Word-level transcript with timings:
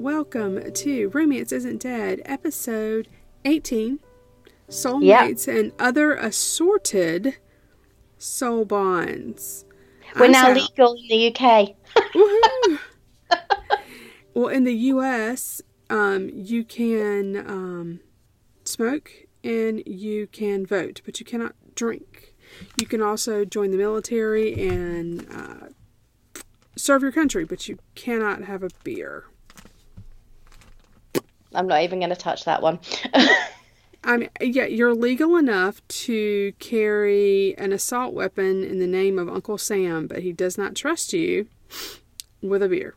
welcome 0.00 0.72
to 0.72 1.08
Romance 1.10 1.52
Isn't 1.52 1.82
Dead, 1.82 2.22
episode 2.24 3.06
18 3.44 4.00
Soulmates 4.68 5.46
and 5.46 5.72
Other 5.78 6.14
Assorted 6.14 7.36
Soul 8.16 8.64
Bonds. 8.64 9.66
We're 10.16 10.26
I'm 10.26 10.32
now 10.32 10.54
Sal. 10.54 10.54
legal 10.54 10.94
in 10.94 11.08
the 11.08 11.36
UK. 11.36 12.80
Well, 14.32 14.48
in 14.48 14.62
the 14.62 14.74
U.S., 14.74 15.60
um, 15.90 16.30
you 16.32 16.64
can 16.64 17.36
um, 17.36 18.00
smoke 18.64 19.10
and 19.42 19.82
you 19.84 20.28
can 20.28 20.64
vote, 20.64 21.02
but 21.04 21.18
you 21.18 21.26
cannot 21.26 21.54
drink. 21.74 22.34
You 22.80 22.86
can 22.86 23.02
also 23.02 23.44
join 23.44 23.70
the 23.70 23.76
military 23.76 24.54
and 24.68 25.26
uh, 25.30 25.68
serve 26.76 27.02
your 27.02 27.12
country, 27.12 27.44
but 27.44 27.68
you 27.68 27.78
cannot 27.94 28.44
have 28.44 28.62
a 28.62 28.70
beer. 28.84 29.24
I'm 31.54 31.66
not 31.66 31.82
even 31.82 32.00
going 32.00 32.10
to 32.10 32.16
touch 32.16 32.44
that 32.44 32.62
one. 32.62 32.78
I 34.04 34.16
mean, 34.16 34.30
yeah, 34.40 34.64
you're 34.64 34.94
legal 34.94 35.36
enough 35.36 35.86
to 35.88 36.52
carry 36.58 37.54
an 37.58 37.72
assault 37.72 38.14
weapon 38.14 38.64
in 38.64 38.78
the 38.78 38.86
name 38.86 39.18
of 39.18 39.28
Uncle 39.28 39.58
Sam, 39.58 40.06
but 40.06 40.22
he 40.22 40.32
does 40.32 40.56
not 40.56 40.74
trust 40.74 41.12
you 41.12 41.46
with 42.40 42.62
a 42.62 42.68
beer. 42.68 42.94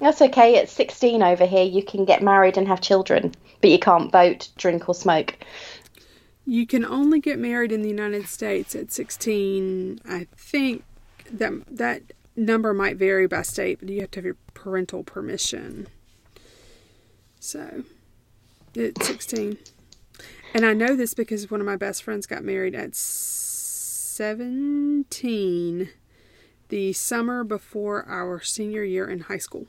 That's 0.00 0.20
okay. 0.20 0.58
At 0.58 0.68
16 0.68 1.22
over 1.22 1.46
here, 1.46 1.64
you 1.64 1.82
can 1.82 2.04
get 2.04 2.22
married 2.22 2.58
and 2.58 2.66
have 2.68 2.80
children, 2.80 3.34
but 3.60 3.70
you 3.70 3.78
can't 3.78 4.12
vote, 4.12 4.48
drink, 4.58 4.88
or 4.88 4.94
smoke. 4.94 5.36
You 6.44 6.66
can 6.66 6.84
only 6.84 7.20
get 7.20 7.38
married 7.38 7.72
in 7.72 7.82
the 7.82 7.88
United 7.88 8.26
States 8.28 8.74
at 8.74 8.92
16. 8.92 10.00
I 10.08 10.26
think 10.36 10.84
that 11.30 11.52
that 11.70 12.02
number 12.36 12.74
might 12.74 12.96
vary 12.96 13.26
by 13.26 13.42
state, 13.42 13.80
but 13.80 13.88
you 13.88 14.00
have 14.00 14.10
to 14.12 14.18
have 14.18 14.24
your 14.24 14.36
parental 14.54 15.02
permission. 15.02 15.88
So, 17.46 17.84
it's 18.74 19.06
16. 19.06 19.56
And 20.52 20.66
I 20.66 20.72
know 20.72 20.96
this 20.96 21.14
because 21.14 21.48
one 21.48 21.60
of 21.60 21.66
my 21.66 21.76
best 21.76 22.02
friends 22.02 22.26
got 22.26 22.42
married 22.42 22.74
at 22.74 22.96
17, 22.96 25.90
the 26.70 26.92
summer 26.92 27.44
before 27.44 28.04
our 28.08 28.40
senior 28.40 28.82
year 28.82 29.08
in 29.08 29.20
high 29.20 29.38
school. 29.38 29.66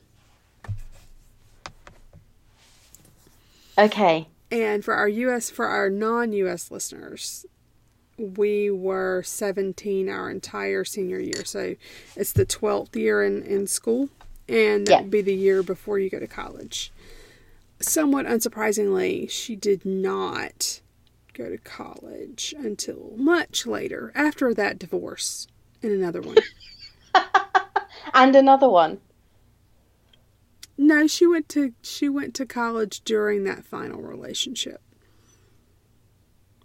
Okay. 3.78 4.28
And 4.50 4.83
for 4.83 4.95
our 4.95 5.08
US, 5.08 5.52
for 5.52 5.67
our 5.67 5.92
non 5.92 6.33
US 6.33 6.72
listeners, 6.72 7.45
we 8.17 8.72
were 8.72 9.22
17 9.23 10.09
our 10.09 10.31
entire 10.31 10.83
senior 10.83 11.20
year. 11.20 11.45
So 11.45 11.75
it's 12.16 12.31
the 12.31 12.48
12th 12.48 12.95
year 12.95 13.23
in, 13.23 13.44
in 13.44 13.67
school, 13.67 14.09
and 14.50 14.88
that'd 14.88 15.11
be 15.11 15.22
the 15.22 15.36
year 15.36 15.61
before 15.61 16.00
you 16.00 16.09
go 16.09 16.17
to 16.17 16.25
college. 16.25 16.92
Somewhat 17.80 18.25
unsurprisingly, 18.25 19.30
she 19.30 19.56
did 19.56 19.86
not 19.86 20.81
go 21.33 21.50
to 21.50 21.58
college 21.59 22.53
until 22.58 23.14
much 23.17 23.67
later, 23.67 24.11
after 24.16 24.53
that 24.53 24.80
divorce 24.80 25.47
and 25.83 25.92
another 25.92 26.22
one. 26.22 26.38
And 28.14 28.36
another 28.36 28.70
one. 28.70 29.00
no, 30.78 31.08
she 31.08 31.28
went 31.28 31.50
to 31.50 31.73
she 31.81 32.09
went 32.09 32.33
to 32.36 32.45
college 32.45 33.02
during 33.02 33.44
that 33.44 33.66
final 33.66 34.02
relationship. 34.02 34.81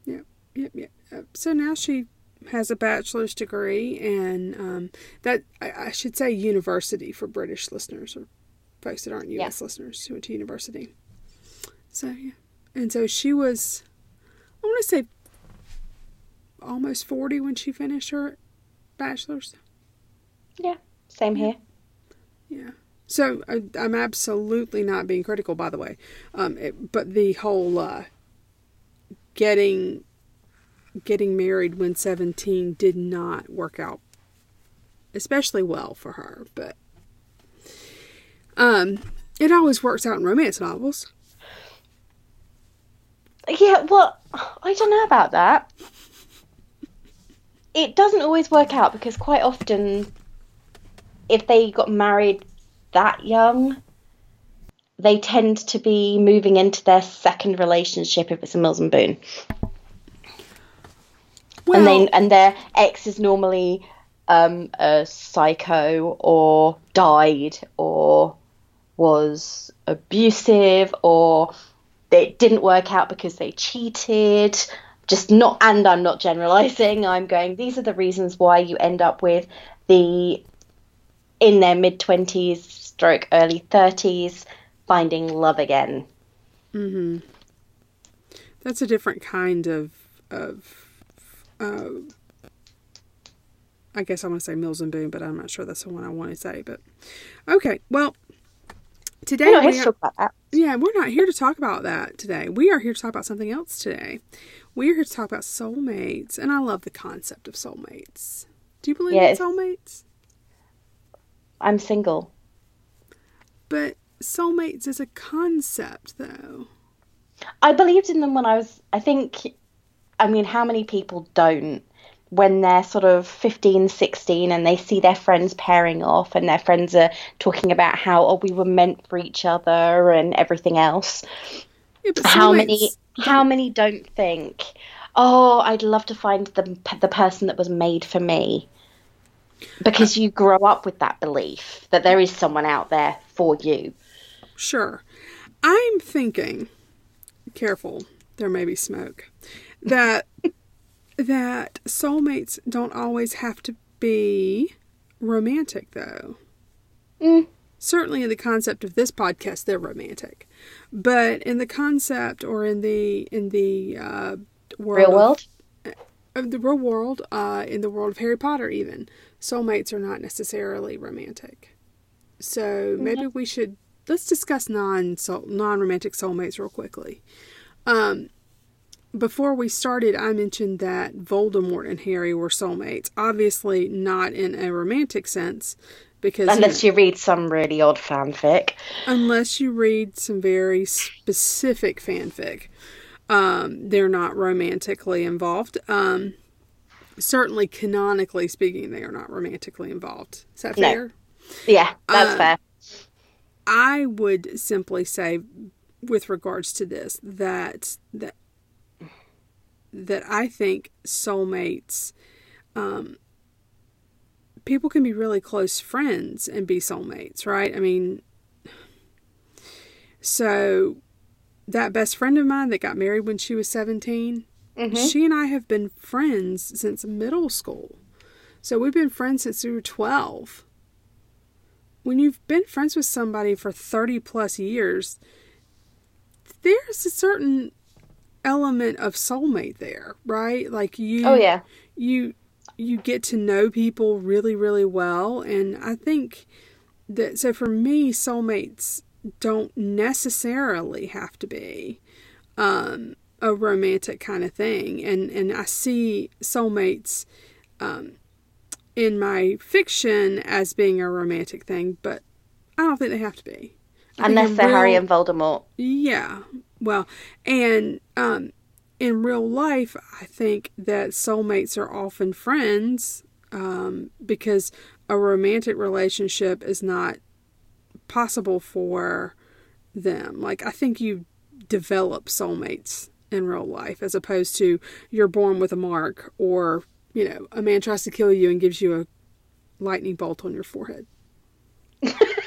Yep, 0.05 0.24
yep, 0.55 0.70
yep. 0.74 0.90
So 1.34 1.52
now 1.52 1.74
she 1.74 2.06
has 2.50 2.70
a 2.70 2.77
bachelor's 2.77 3.34
degree, 3.34 3.98
and 3.98 4.55
um, 4.56 4.90
that 5.23 5.42
I, 5.61 5.73
I 5.86 5.90
should 5.90 6.17
say 6.17 6.30
university 6.30 7.12
for 7.12 7.27
British 7.27 7.70
listeners 7.70 8.17
or 8.17 8.27
folks 8.80 9.05
that 9.05 9.12
aren't 9.12 9.29
U.S. 9.29 9.61
listeners 9.61 10.06
who 10.06 10.14
went 10.14 10.24
to 10.24 10.33
university. 10.33 10.94
So 11.92 12.08
yeah, 12.08 12.33
and 12.75 12.92
so 12.92 13.07
she 13.07 13.33
was, 13.33 13.85
I 14.63 14.67
want 14.67 14.83
to 14.83 14.89
say, 14.89 15.05
almost 16.61 17.07
forty 17.07 17.41
when 17.41 17.55
she 17.55 17.70
finished 17.70 18.11
her 18.11 18.36
bachelor's. 18.98 19.55
Yeah. 20.58 20.77
Same 21.08 21.35
here. 21.35 21.57
Yeah. 22.48 22.70
So 23.07 23.42
I, 23.47 23.63
I'm 23.79 23.95
absolutely 23.95 24.83
not 24.83 25.07
being 25.07 25.23
critical, 25.23 25.55
by 25.55 25.69
the 25.69 25.79
way. 25.79 25.98
Um, 26.35 26.57
it, 26.57 26.91
but 26.91 27.13
the 27.13 27.35
whole 27.35 27.79
uh, 27.79 28.05
getting 29.35 30.05
getting 31.05 31.36
married 31.36 31.77
when 31.77 31.95
17 31.95 32.74
did 32.74 32.97
not 32.97 33.48
work 33.48 33.80
out 33.80 34.01
especially 35.14 35.63
well 35.63 35.95
for 35.95 36.13
her. 36.13 36.47
But 36.55 36.77
um, 38.57 38.98
it 39.41 39.53
always 39.53 39.83
works 39.83 40.07
out 40.07 40.19
in 40.19 40.24
romance 40.24 40.61
novels. 40.61 41.13
Yeah, 43.48 43.83
well, 43.83 44.17
I 44.33 44.75
don't 44.75 44.91
know 44.91 45.05
about 45.05 45.33
that. 45.33 45.73
It 47.75 47.97
doesn't 47.97 48.23
always 48.23 48.51
work 48.51 48.75
out 48.75 48.92
because 48.92 49.17
quite 49.17 49.42
often, 49.42 50.11
if 51.29 51.47
they 51.47 51.70
got 51.70 51.91
married 51.91 52.45
that 52.92 53.25
young, 53.25 53.83
they 54.98 55.19
tend 55.19 55.58
to 55.69 55.79
be 55.79 56.19
moving 56.19 56.57
into 56.57 56.85
their 56.85 57.03
second 57.03 57.58
relationship 57.58 58.30
if 58.30 58.42
it's 58.42 58.55
a 58.55 58.58
Mills 58.58 58.79
and 58.79 58.91
Boon. 58.91 59.17
Well, 61.67 61.79
and 61.79 61.86
they 61.86 62.11
and 62.13 62.30
their 62.30 62.55
ex 62.77 63.07
is 63.07 63.19
normally 63.19 63.86
um, 64.29 64.70
a 64.79 65.07
psycho 65.07 66.17
or 66.20 66.77
died 66.92 67.59
or 67.77 68.36
was 68.97 69.73
abusive 69.86 70.95
or 71.03 71.55
it 72.14 72.39
didn't 72.39 72.62
work 72.62 72.92
out 72.92 73.08
because 73.08 73.36
they 73.36 73.52
cheated 73.52 74.56
just 75.06 75.30
not 75.30 75.58
and 75.62 75.86
i'm 75.86 76.02
not 76.02 76.20
generalizing 76.20 77.06
i'm 77.12 77.27
going 77.27 77.56
these 77.56 77.78
are 77.78 77.83
the 77.83 77.95
reasons 77.95 78.39
why 78.39 78.58
you 78.58 78.77
end 78.77 79.00
up 79.02 79.23
with 79.23 79.46
the 79.89 80.42
in 81.40 81.61
their 81.61 81.74
mid 81.74 81.98
20s 81.98 82.58
stroke 82.58 83.27
early 83.33 83.64
30s 83.70 84.45
finding 84.86 85.28
love 85.28 85.58
again 85.58 86.06
Mhm. 86.73 87.23
that's 88.62 88.80
a 88.80 88.86
different 88.86 89.20
kind 89.23 89.67
of 89.67 89.90
of 90.30 90.86
uh, 91.61 91.89
I 93.94 94.02
guess 94.05 94.24
I 94.24 94.29
want 94.29 94.40
to 94.40 94.44
say 94.44 94.55
Mills 94.55 94.80
and 94.80 94.90
Boon, 94.90 95.11
but 95.11 95.23
I'm 95.23 95.36
not 95.36 95.50
sure 95.50 95.64
that's 95.67 95.83
the 95.84 95.90
one 95.90 96.02
I 96.02 96.08
want 96.08 96.30
to 96.30 96.36
say. 96.36 96.62
But 96.62 96.80
okay, 97.46 97.80
well, 97.90 98.17
today 99.27 99.55
we're 99.55 99.62
not 99.62 99.64
here 99.64 99.72
we 99.74 99.83
to 99.84 99.84
talk 99.84 99.96
about 100.02 100.16
that 100.18 100.34
Yeah, 100.52 100.77
we're 100.77 100.94
not 100.94 101.08
here 101.10 101.27
to 101.27 101.33
talk 101.33 101.58
about 101.58 101.83
that 101.84 102.18
today. 102.18 102.48
We 102.48 102.70
are 102.70 102.78
here 102.78 102.94
to 102.94 103.00
talk 103.00 103.10
about 103.10 103.27
something 103.27 103.50
else 103.50 103.78
today. 103.78 104.20
We 104.74 104.90
are 104.90 104.94
here 104.94 105.05
to 105.05 105.10
talk 105.10 105.27
about 105.30 105.42
soulmates, 105.42 106.38
and 106.38 106.50
I 106.50 106.58
love 106.58 106.83
the 106.83 106.90
concept 106.90 107.48
of 107.48 107.55
soulmates. 107.55 108.46
Do 108.82 108.90
you 108.90 108.94
believe 108.94 109.22
Yeah, 109.22 109.28
in 109.28 109.32
soulmates? 109.32 110.05
i'm 111.61 111.78
single 111.78 112.34
But 113.68 113.96
soulmates 114.22 114.88
is 114.88 115.00
a 115.00 115.06
concept, 115.06 116.18
though. 116.18 116.68
I 117.62 117.72
believed 117.72 118.11
in 118.11 118.20
them 118.20 118.34
when 118.34 118.46
I 118.46 118.56
was, 118.56 118.82
I 118.92 119.00
think, 119.00 119.46
I 120.20 120.28
mean, 120.28 120.44
how 120.44 120.64
many 120.64 120.84
people 120.84 121.28
don't 121.34 121.84
when 122.32 122.62
they're 122.62 122.82
sort 122.82 123.04
of 123.04 123.26
15, 123.26 123.90
16 123.90 124.52
and 124.52 124.66
they 124.66 124.78
see 124.78 125.00
their 125.00 125.14
friends 125.14 125.52
pairing 125.52 126.02
off 126.02 126.34
and 126.34 126.48
their 126.48 126.58
friends 126.58 126.94
are 126.94 127.10
talking 127.38 127.70
about 127.70 127.94
how, 127.94 128.25
oh, 128.25 128.40
we 128.43 128.50
were 128.50 128.64
meant 128.64 129.06
for 129.06 129.19
each 129.19 129.44
other 129.44 130.10
and 130.10 130.32
everything 130.32 130.78
else. 130.78 131.26
Yeah, 132.02 132.12
How 132.25 132.50
many, 132.50 132.88
how 133.19 133.44
many 133.44 133.69
don't 133.69 134.06
think, 134.17 134.64
oh, 135.14 135.61
I'd 135.61 135.82
love 135.82 136.06
to 136.06 136.14
find 136.14 136.46
the, 136.46 136.75
the 137.02 137.08
person 137.08 137.49
that 137.49 137.58
was 137.58 137.69
made 137.69 138.02
for 138.02 138.19
me? 138.19 138.67
Because 139.85 140.17
you 140.17 140.31
grow 140.31 140.56
up 140.61 140.87
with 140.87 141.00
that 141.00 141.20
belief 141.20 141.87
that 141.90 142.02
there 142.02 142.19
is 142.19 142.31
someone 142.31 142.64
out 142.64 142.88
there 142.88 143.14
for 143.26 143.56
you. 143.56 143.93
Sure. 144.56 145.02
I'm 145.62 146.00
thinking, 146.00 146.69
careful, 147.52 148.05
there 148.38 148.49
may 148.49 148.64
be 148.64 148.75
smoke, 148.75 149.31
that 149.82 150.26
that 151.23 151.81
soulmates 151.85 152.59
don't 152.69 152.93
always 152.93 153.35
have 153.35 153.63
to 153.65 153.75
be 154.01 154.75
romantic, 155.21 155.93
though. 155.93 156.37
Mm. 157.21 157.47
Certainly, 157.79 158.23
in 158.23 158.29
the 158.29 158.37
concept 158.37 158.85
of 158.85 158.95
this 158.95 159.11
podcast, 159.11 159.65
they're 159.65 159.79
romantic, 159.79 160.49
but 160.93 161.43
in 161.43 161.59
the 161.59 161.67
concept 161.67 162.45
or 162.45 162.65
in 162.65 162.81
the 162.81 163.29
in 163.33 163.49
the 163.49 163.97
uh, 163.99 164.37
world 164.79 165.09
Real 165.09 165.13
world? 165.13 165.47
of 166.35 166.51
the 166.51 166.59
real 166.59 166.79
world, 166.79 167.23
uh, 167.33 167.65
in 167.67 167.81
the 167.81 167.91
world 167.91 168.13
of 168.13 168.19
Harry 168.19 168.37
Potter, 168.37 168.69
even 168.69 169.09
soulmates 169.41 169.93
are 169.93 169.99
not 169.99 170.21
necessarily 170.21 170.97
romantic. 170.97 171.77
So 172.39 172.97
maybe 172.99 173.27
we 173.27 173.45
should 173.45 173.77
let's 174.09 174.27
discuss 174.27 174.69
non 174.69 175.17
non 175.47 175.81
romantic 175.81 176.15
soulmates 176.15 176.59
real 176.59 176.69
quickly. 176.69 177.23
Um, 177.87 178.31
before 179.17 179.55
we 179.55 179.69
started, 179.69 180.17
I 180.17 180.32
mentioned 180.32 180.79
that 180.79 181.14
Voldemort 181.17 181.88
and 181.88 182.00
Harry 182.00 182.35
were 182.35 182.49
soulmates. 182.49 183.11
Obviously, 183.17 183.88
not 183.88 184.32
in 184.32 184.55
a 184.55 184.73
romantic 184.73 185.26
sense, 185.26 185.76
because 186.20 186.49
unless 186.49 186.82
you, 186.82 186.91
know, 186.91 186.97
you 186.99 187.05
read 187.05 187.19
some 187.19 187.50
really 187.50 187.81
odd 187.81 187.99
fanfic, 187.99 188.70
unless 189.06 189.61
you 189.61 189.73
read 189.73 190.19
some 190.19 190.41
very 190.41 190.85
specific 190.85 192.00
fanfic, 192.00 192.69
um, 193.29 193.88
they're 193.88 194.09
not 194.09 194.35
romantically 194.35 195.25
involved. 195.25 195.76
Um, 195.88 196.35
certainly, 197.19 197.67
canonically 197.67 198.49
speaking, 198.49 198.91
they 198.91 199.03
are 199.03 199.12
not 199.12 199.31
romantically 199.31 199.91
involved. 199.91 200.44
Is 200.55 200.62
that 200.62 200.76
fair? 200.76 201.09
No. 201.09 201.12
Yeah, 201.67 201.94
that's 202.09 202.31
uh, 202.31 202.37
fair. 202.37 202.59
I 203.67 204.06
would 204.06 204.59
simply 204.59 205.05
say, 205.05 205.41
with 206.00 206.29
regards 206.29 206.73
to 206.75 206.87
this, 206.87 207.20
that 207.23 207.97
that 208.14 208.35
that 209.93 210.23
I 210.29 210.49
think 210.49 210.91
soulmates, 211.05 212.12
um, 212.75 213.17
people 214.65 214.89
can 214.89 215.03
be 215.03 215.12
really 215.12 215.41
close 215.41 215.81
friends 215.81 216.49
and 216.49 216.67
be 216.67 216.79
soulmates, 216.79 217.47
right? 217.47 217.75
I 217.75 217.81
mean, 217.81 218.23
so 220.21 220.97
that 221.69 221.93
best 221.93 222.17
friend 222.17 222.39
of 222.39 222.47
mine 222.47 222.71
that 222.71 222.81
got 222.81 222.97
married 222.97 223.27
when 223.27 223.39
she 223.39 223.55
was 223.55 223.69
17, 223.69 224.44
mm-hmm. 224.77 224.94
she 224.94 225.25
and 225.25 225.35
I 225.35 225.47
have 225.47 225.69
been 225.69 225.91
friends 225.91 226.81
since 226.81 227.05
middle 227.05 227.49
school. 227.49 227.99
So 228.61 228.79
we've 228.79 228.93
been 228.93 229.11
friends 229.11 229.43
since 229.43 229.65
we 229.65 229.73
were 229.73 229.81
12 229.81 230.65
when 232.03 232.19
you've 232.19 232.45
been 232.47 232.65
friends 232.65 232.97
with 232.97 233.06
somebody 233.06 233.55
for 233.55 233.73
30 233.73 234.21
plus 234.21 234.59
years, 234.59 235.19
there's 236.62 237.06
a 237.06 237.11
certain 237.11 237.73
element 238.44 238.99
of 238.99 239.15
soulmate 239.15 239.79
there, 239.79 240.17
right? 240.27 240.71
Like 240.71 240.99
you 240.99 241.27
Oh 241.27 241.35
yeah. 241.35 241.61
You 241.97 242.35
you 242.77 242.99
get 242.99 243.23
to 243.23 243.37
know 243.37 243.71
people 243.71 244.19
really 244.19 244.56
really 244.56 244.85
well 244.85 245.41
and 245.41 245.77
I 245.83 245.94
think 245.94 246.47
that 247.09 247.39
so 247.39 247.53
for 247.53 247.69
me 247.69 248.12
soulmates 248.12 249.03
don't 249.41 249.77
necessarily 249.77 251.06
have 251.06 251.39
to 251.39 251.47
be 251.47 252.00
um, 252.56 253.15
a 253.41 253.55
romantic 253.55 254.21
kind 254.21 254.43
of 254.43 254.53
thing 254.53 255.05
and 255.05 255.31
and 255.31 255.53
I 255.53 255.65
see 255.65 256.31
soulmates 256.43 257.27
um, 257.81 258.12
in 258.97 259.19
my 259.19 259.56
fiction 259.61 260.38
as 260.41 260.73
being 260.73 261.00
a 261.00 261.09
romantic 261.11 261.65
thing, 261.65 261.97
but 262.03 262.23
I 262.79 262.83
don't 262.83 262.97
think 262.97 263.11
they 263.11 263.19
have 263.19 263.37
to 263.37 263.45
be. 263.45 263.77
I 264.19 264.27
Unless 264.29 264.56
they're 264.56 264.67
real, 264.67 264.77
Harry 264.77 264.95
and 264.95 265.09
Voldemort. 265.09 265.65
Yeah. 265.77 266.41
Well, 266.82 267.06
and 267.46 268.00
um, 268.17 268.50
in 268.99 269.23
real 269.23 269.49
life, 269.49 269.96
I 270.20 270.25
think 270.26 270.73
that 270.76 271.11
soulmates 271.11 271.79
are 271.79 271.90
often 271.90 272.32
friends 272.32 273.23
um, 273.52 274.11
because 274.25 274.73
a 275.08 275.17
romantic 275.17 275.76
relationship 275.76 276.62
is 276.64 276.82
not 276.82 277.19
possible 278.08 278.58
for 278.58 279.37
them. 279.94 280.40
Like, 280.40 280.67
I 280.67 280.73
think 280.73 281.00
you 281.00 281.25
develop 281.69 282.26
soulmates 282.26 283.11
in 283.31 283.46
real 283.46 283.64
life 283.67 284.02
as 284.02 284.14
opposed 284.14 284.56
to 284.56 284.81
you're 285.11 285.28
born 285.28 285.61
with 285.61 285.73
a 285.73 285.76
mark 285.76 286.35
or 286.37 286.82
you 287.14 287.28
know, 287.28 287.46
a 287.52 287.62
man 287.62 287.81
tries 287.81 288.05
to 288.05 288.11
kill 288.11 288.32
you 288.32 288.50
and 288.50 288.61
gives 288.61 288.81
you 288.81 289.00
a 289.00 289.06
lightning 289.78 290.14
bolt 290.14 290.44
on 290.44 290.55
your 290.55 290.64
forehead. 290.64 291.06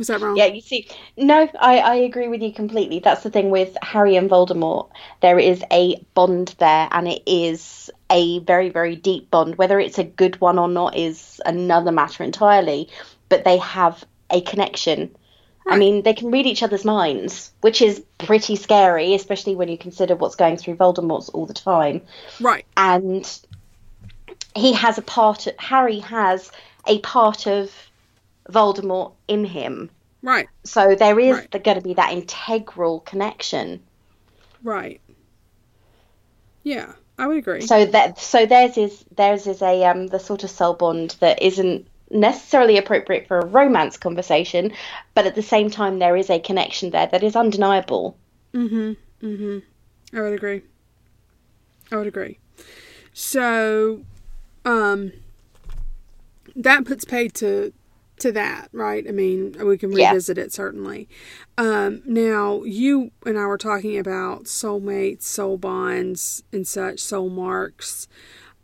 Was 0.00 0.06
that 0.06 0.22
wrong? 0.22 0.34
Yeah, 0.34 0.46
you 0.46 0.62
see, 0.62 0.88
no, 1.18 1.46
I, 1.60 1.78
I 1.78 1.94
agree 1.96 2.28
with 2.28 2.40
you 2.40 2.54
completely. 2.54 3.00
That's 3.00 3.22
the 3.22 3.28
thing 3.28 3.50
with 3.50 3.76
Harry 3.82 4.16
and 4.16 4.30
Voldemort. 4.30 4.88
There 5.20 5.38
is 5.38 5.62
a 5.70 6.02
bond 6.14 6.54
there, 6.56 6.88
and 6.90 7.06
it 7.06 7.22
is 7.26 7.90
a 8.08 8.38
very, 8.38 8.70
very 8.70 8.96
deep 8.96 9.30
bond. 9.30 9.58
Whether 9.58 9.78
it's 9.78 9.98
a 9.98 10.04
good 10.04 10.40
one 10.40 10.58
or 10.58 10.68
not 10.68 10.96
is 10.96 11.38
another 11.44 11.92
matter 11.92 12.24
entirely, 12.24 12.88
but 13.28 13.44
they 13.44 13.58
have 13.58 14.02
a 14.30 14.40
connection. 14.40 15.14
Right. 15.66 15.74
I 15.74 15.78
mean, 15.78 16.02
they 16.02 16.14
can 16.14 16.30
read 16.30 16.46
each 16.46 16.62
other's 16.62 16.86
minds, 16.86 17.52
which 17.60 17.82
is 17.82 18.02
pretty 18.16 18.56
scary, 18.56 19.12
especially 19.12 19.54
when 19.54 19.68
you 19.68 19.76
consider 19.76 20.16
what's 20.16 20.34
going 20.34 20.56
through 20.56 20.76
Voldemort's 20.76 21.28
all 21.28 21.44
the 21.44 21.52
time. 21.52 22.00
Right. 22.40 22.64
And 22.74 23.30
he 24.56 24.72
has 24.72 24.96
a 24.96 25.02
part, 25.02 25.46
Harry 25.58 25.98
has 25.98 26.50
a 26.86 27.00
part 27.00 27.46
of 27.46 27.70
Voldemort 28.50 29.12
in 29.28 29.44
him. 29.44 29.90
Right. 30.22 30.48
So 30.64 30.94
there 30.94 31.18
is 31.18 31.36
right. 31.36 31.64
going 31.64 31.76
to 31.76 31.82
be 31.82 31.94
that 31.94 32.12
integral 32.12 33.00
connection. 33.00 33.82
Right. 34.62 35.00
Yeah, 36.62 36.92
I 37.18 37.26
would 37.26 37.38
agree. 37.38 37.62
So 37.62 37.86
that 37.86 38.18
so 38.18 38.46
theirs 38.46 38.76
is 38.76 39.04
theirs 39.16 39.46
is 39.46 39.62
a 39.62 39.84
um 39.84 40.08
the 40.08 40.18
sort 40.18 40.44
of 40.44 40.50
soul 40.50 40.74
bond 40.74 41.16
that 41.20 41.42
isn't 41.42 41.86
necessarily 42.10 42.76
appropriate 42.76 43.28
for 43.28 43.38
a 43.38 43.46
romance 43.46 43.96
conversation, 43.96 44.72
but 45.14 45.26
at 45.26 45.34
the 45.34 45.42
same 45.42 45.70
time 45.70 45.98
there 45.98 46.16
is 46.16 46.28
a 46.28 46.38
connection 46.38 46.90
there 46.90 47.06
that 47.06 47.22
is 47.22 47.36
undeniable. 47.36 48.16
Mhm. 48.52 48.96
Mm 49.22 49.38
Mhm. 49.38 49.62
I 50.12 50.20
would 50.20 50.34
agree. 50.34 50.62
I 51.92 51.96
would 51.96 52.06
agree. 52.06 52.38
So, 53.12 54.02
um, 54.64 55.12
that 56.56 56.84
puts 56.84 57.04
paid 57.04 57.34
to 57.34 57.72
to 58.20 58.32
that, 58.32 58.68
right? 58.72 59.06
I 59.08 59.12
mean, 59.12 59.54
we 59.64 59.78
can 59.78 59.90
revisit 59.90 60.36
yeah. 60.36 60.44
it 60.44 60.52
certainly. 60.52 61.08
Um, 61.58 62.02
now, 62.04 62.62
you 62.64 63.10
and 63.26 63.38
I 63.38 63.46
were 63.46 63.58
talking 63.58 63.98
about 63.98 64.44
soulmates, 64.44 65.22
soul 65.22 65.58
bonds, 65.58 66.42
and 66.52 66.66
such, 66.66 67.00
soul 67.00 67.28
marks. 67.28 68.08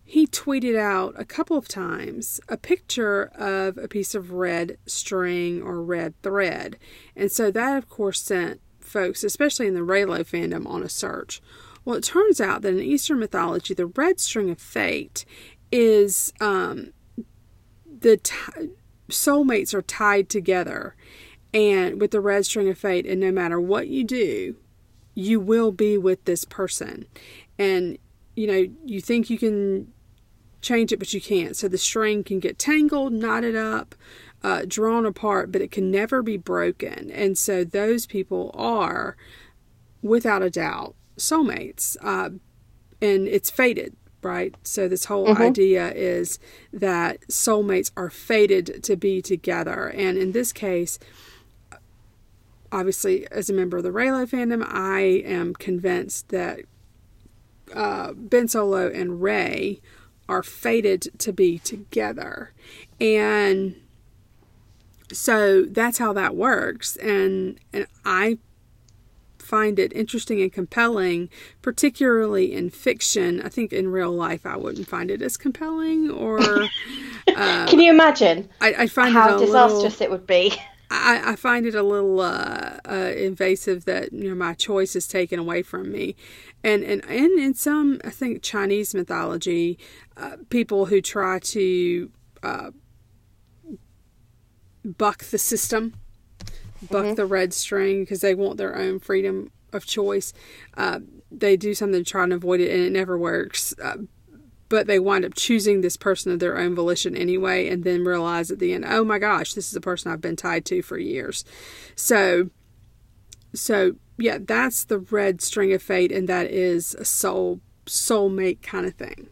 he 0.03 0.25
tweeted 0.25 0.75
out 0.75 1.13
a 1.17 1.25
couple 1.25 1.55
of 1.55 1.67
times 1.67 2.41
a 2.49 2.57
picture 2.57 3.25
of 3.35 3.77
a 3.77 3.87
piece 3.87 4.15
of 4.15 4.31
red 4.31 4.77
string 4.87 5.61
or 5.61 5.83
red 5.83 6.19
thread. 6.23 6.77
And 7.15 7.31
so 7.31 7.51
that, 7.51 7.77
of 7.77 7.89
course, 7.89 8.19
sent 8.19 8.59
folks, 8.79 9.23
especially 9.23 9.67
in 9.67 9.75
the 9.75 9.81
Reylo 9.81 10.21
fandom, 10.21 10.65
on 10.65 10.81
a 10.81 10.89
search. 10.89 11.41
Well, 11.85 11.95
it 11.95 12.03
turns 12.03 12.41
out 12.41 12.63
that 12.63 12.73
in 12.73 12.79
Eastern 12.79 13.19
mythology, 13.19 13.75
the 13.75 13.85
red 13.85 14.19
string 14.19 14.49
of 14.49 14.59
fate 14.59 15.25
is 15.71 16.33
um, 16.41 16.91
the 17.85 18.17
t- 18.17 18.69
soulmates 19.09 19.73
are 19.73 19.81
tied 19.81 20.29
together. 20.29 20.95
And 21.53 21.99
with 21.99 22.11
the 22.11 22.21
red 22.21 22.45
string 22.45 22.69
of 22.69 22.77
fate 22.77 23.07
and 23.07 23.19
no 23.19 23.31
matter 23.31 23.59
what 23.59 23.87
you 23.87 24.03
do 24.03 24.55
you 25.19 25.39
will 25.39 25.71
be 25.71 25.97
with 25.97 26.23
this 26.25 26.45
person. 26.45 27.05
And 27.57 27.97
you 28.35 28.47
know 28.47 28.67
you 28.85 29.01
think 29.01 29.29
you 29.29 29.37
can 29.37 29.91
change 30.61 30.91
it 30.91 30.99
but 30.99 31.13
you 31.13 31.21
can't. 31.21 31.55
So 31.55 31.67
the 31.67 31.77
string 31.77 32.23
can 32.23 32.39
get 32.39 32.57
tangled 32.57 33.13
knotted 33.13 33.55
up 33.55 33.95
uh, 34.41 34.63
drawn 34.67 35.05
apart 35.05 35.51
but 35.51 35.61
it 35.61 35.71
can 35.71 35.91
never 35.91 36.21
be 36.21 36.37
broken. 36.37 37.11
And 37.11 37.37
so 37.37 37.63
those 37.63 38.05
people 38.05 38.51
are 38.53 39.17
without 40.01 40.41
a 40.41 40.49
doubt 40.49 40.95
soulmates 41.17 41.97
uh, 42.01 42.29
and 43.01 43.27
it's 43.27 43.49
fated 43.49 43.95
right? 44.21 44.55
So, 44.63 44.87
this 44.87 45.05
whole 45.05 45.27
mm-hmm. 45.27 45.41
idea 45.41 45.91
is 45.91 46.39
that 46.73 47.21
soulmates 47.27 47.91
are 47.95 48.09
fated 48.09 48.83
to 48.83 48.95
be 48.95 49.21
together. 49.21 49.87
And 49.89 50.17
in 50.17 50.31
this 50.31 50.51
case, 50.51 50.99
obviously, 52.71 53.27
as 53.31 53.49
a 53.49 53.53
member 53.53 53.77
of 53.77 53.83
the 53.83 53.91
Reylo 53.91 54.27
fandom, 54.27 54.65
I 54.67 54.99
am 55.25 55.53
convinced 55.53 56.29
that 56.29 56.61
uh, 57.73 58.13
Ben 58.13 58.47
Solo 58.47 58.89
and 58.89 59.21
Rey 59.21 59.81
are 60.27 60.43
fated 60.43 61.09
to 61.19 61.33
be 61.33 61.59
together. 61.59 62.51
And 63.01 63.75
so 65.11 65.63
that's 65.63 65.97
how 65.97 66.13
that 66.13 66.35
works. 66.35 66.95
And, 66.97 67.59
and 67.73 67.87
I 68.05 68.37
find 69.49 69.79
it 69.79 69.91
interesting 69.93 70.41
and 70.41 70.53
compelling, 70.53 71.27
particularly 71.63 72.53
in 72.53 72.69
fiction. 72.69 73.41
I 73.41 73.49
think 73.49 73.73
in 73.73 73.87
real 73.89 74.11
life 74.11 74.45
I 74.45 74.55
wouldn't 74.55 74.87
find 74.87 75.09
it 75.09 75.23
as 75.23 75.37
compelling. 75.37 76.11
Or 76.11 76.39
uh, 77.27 77.65
can 77.67 77.79
you 77.79 77.89
imagine? 77.89 78.47
I, 78.61 78.73
I 78.83 78.87
find 78.87 79.13
how 79.13 79.39
disastrous 79.39 79.99
little, 79.99 80.03
it 80.03 80.11
would 80.11 80.27
be. 80.27 80.53
I, 80.91 81.31
I 81.31 81.35
find 81.35 81.65
it 81.65 81.73
a 81.73 81.83
little 81.83 82.19
uh, 82.21 82.77
uh, 82.87 83.13
invasive 83.15 83.85
that 83.85 84.13
you 84.13 84.29
know 84.29 84.35
my 84.35 84.53
choice 84.53 84.95
is 84.95 85.07
taken 85.07 85.39
away 85.39 85.63
from 85.63 85.91
me, 85.91 86.15
and 86.63 86.83
and 86.83 87.03
and 87.05 87.39
in 87.39 87.53
some 87.55 87.99
I 88.03 88.11
think 88.11 88.43
Chinese 88.43 88.93
mythology, 88.93 89.79
uh, 90.15 90.37
people 90.49 90.87
who 90.87 91.01
try 91.01 91.39
to 91.39 92.11
uh, 92.43 92.71
buck 94.83 95.23
the 95.25 95.37
system 95.37 95.93
buck 96.81 97.05
mm-hmm. 97.05 97.15
the 97.15 97.25
red 97.25 97.53
string 97.53 98.01
because 98.01 98.21
they 98.21 98.35
want 98.35 98.57
their 98.57 98.75
own 98.75 98.99
freedom 98.99 99.51
of 99.73 99.85
choice. 99.85 100.33
Uh, 100.75 100.99
they 101.31 101.55
do 101.55 101.73
something 101.73 102.03
to 102.03 102.09
try 102.09 102.23
and 102.23 102.33
avoid 102.33 102.59
it, 102.59 102.71
and 102.71 102.83
it 102.83 102.91
never 102.91 103.17
works. 103.17 103.73
Uh, 103.81 103.97
but 104.67 104.85
they 104.85 104.99
wind 104.99 105.25
up 105.25 105.33
choosing 105.33 105.81
this 105.81 105.97
person 105.97 106.31
of 106.31 106.39
their 106.39 106.57
own 106.57 106.75
volition 106.75 107.15
anyway, 107.15 107.67
and 107.67 107.83
then 107.83 108.03
realize 108.03 108.51
at 108.51 108.59
the 108.59 108.73
end, 108.73 108.85
oh 108.87 109.03
my 109.03 109.19
gosh, 109.19 109.53
this 109.53 109.67
is 109.69 109.75
a 109.75 109.81
person 109.81 110.11
I've 110.11 110.21
been 110.21 110.35
tied 110.35 110.65
to 110.65 110.81
for 110.81 110.97
years. 110.97 111.43
So, 111.95 112.49
so 113.53 113.95
yeah, 114.17 114.37
that's 114.39 114.85
the 114.85 114.99
red 114.99 115.41
string 115.41 115.73
of 115.73 115.81
fate, 115.81 116.11
and 116.11 116.29
that 116.29 116.51
is 116.51 116.95
a 116.95 117.05
soul 117.05 117.61
soulmate 117.85 118.61
kind 118.61 118.85
of 118.85 118.93
thing. 118.93 119.29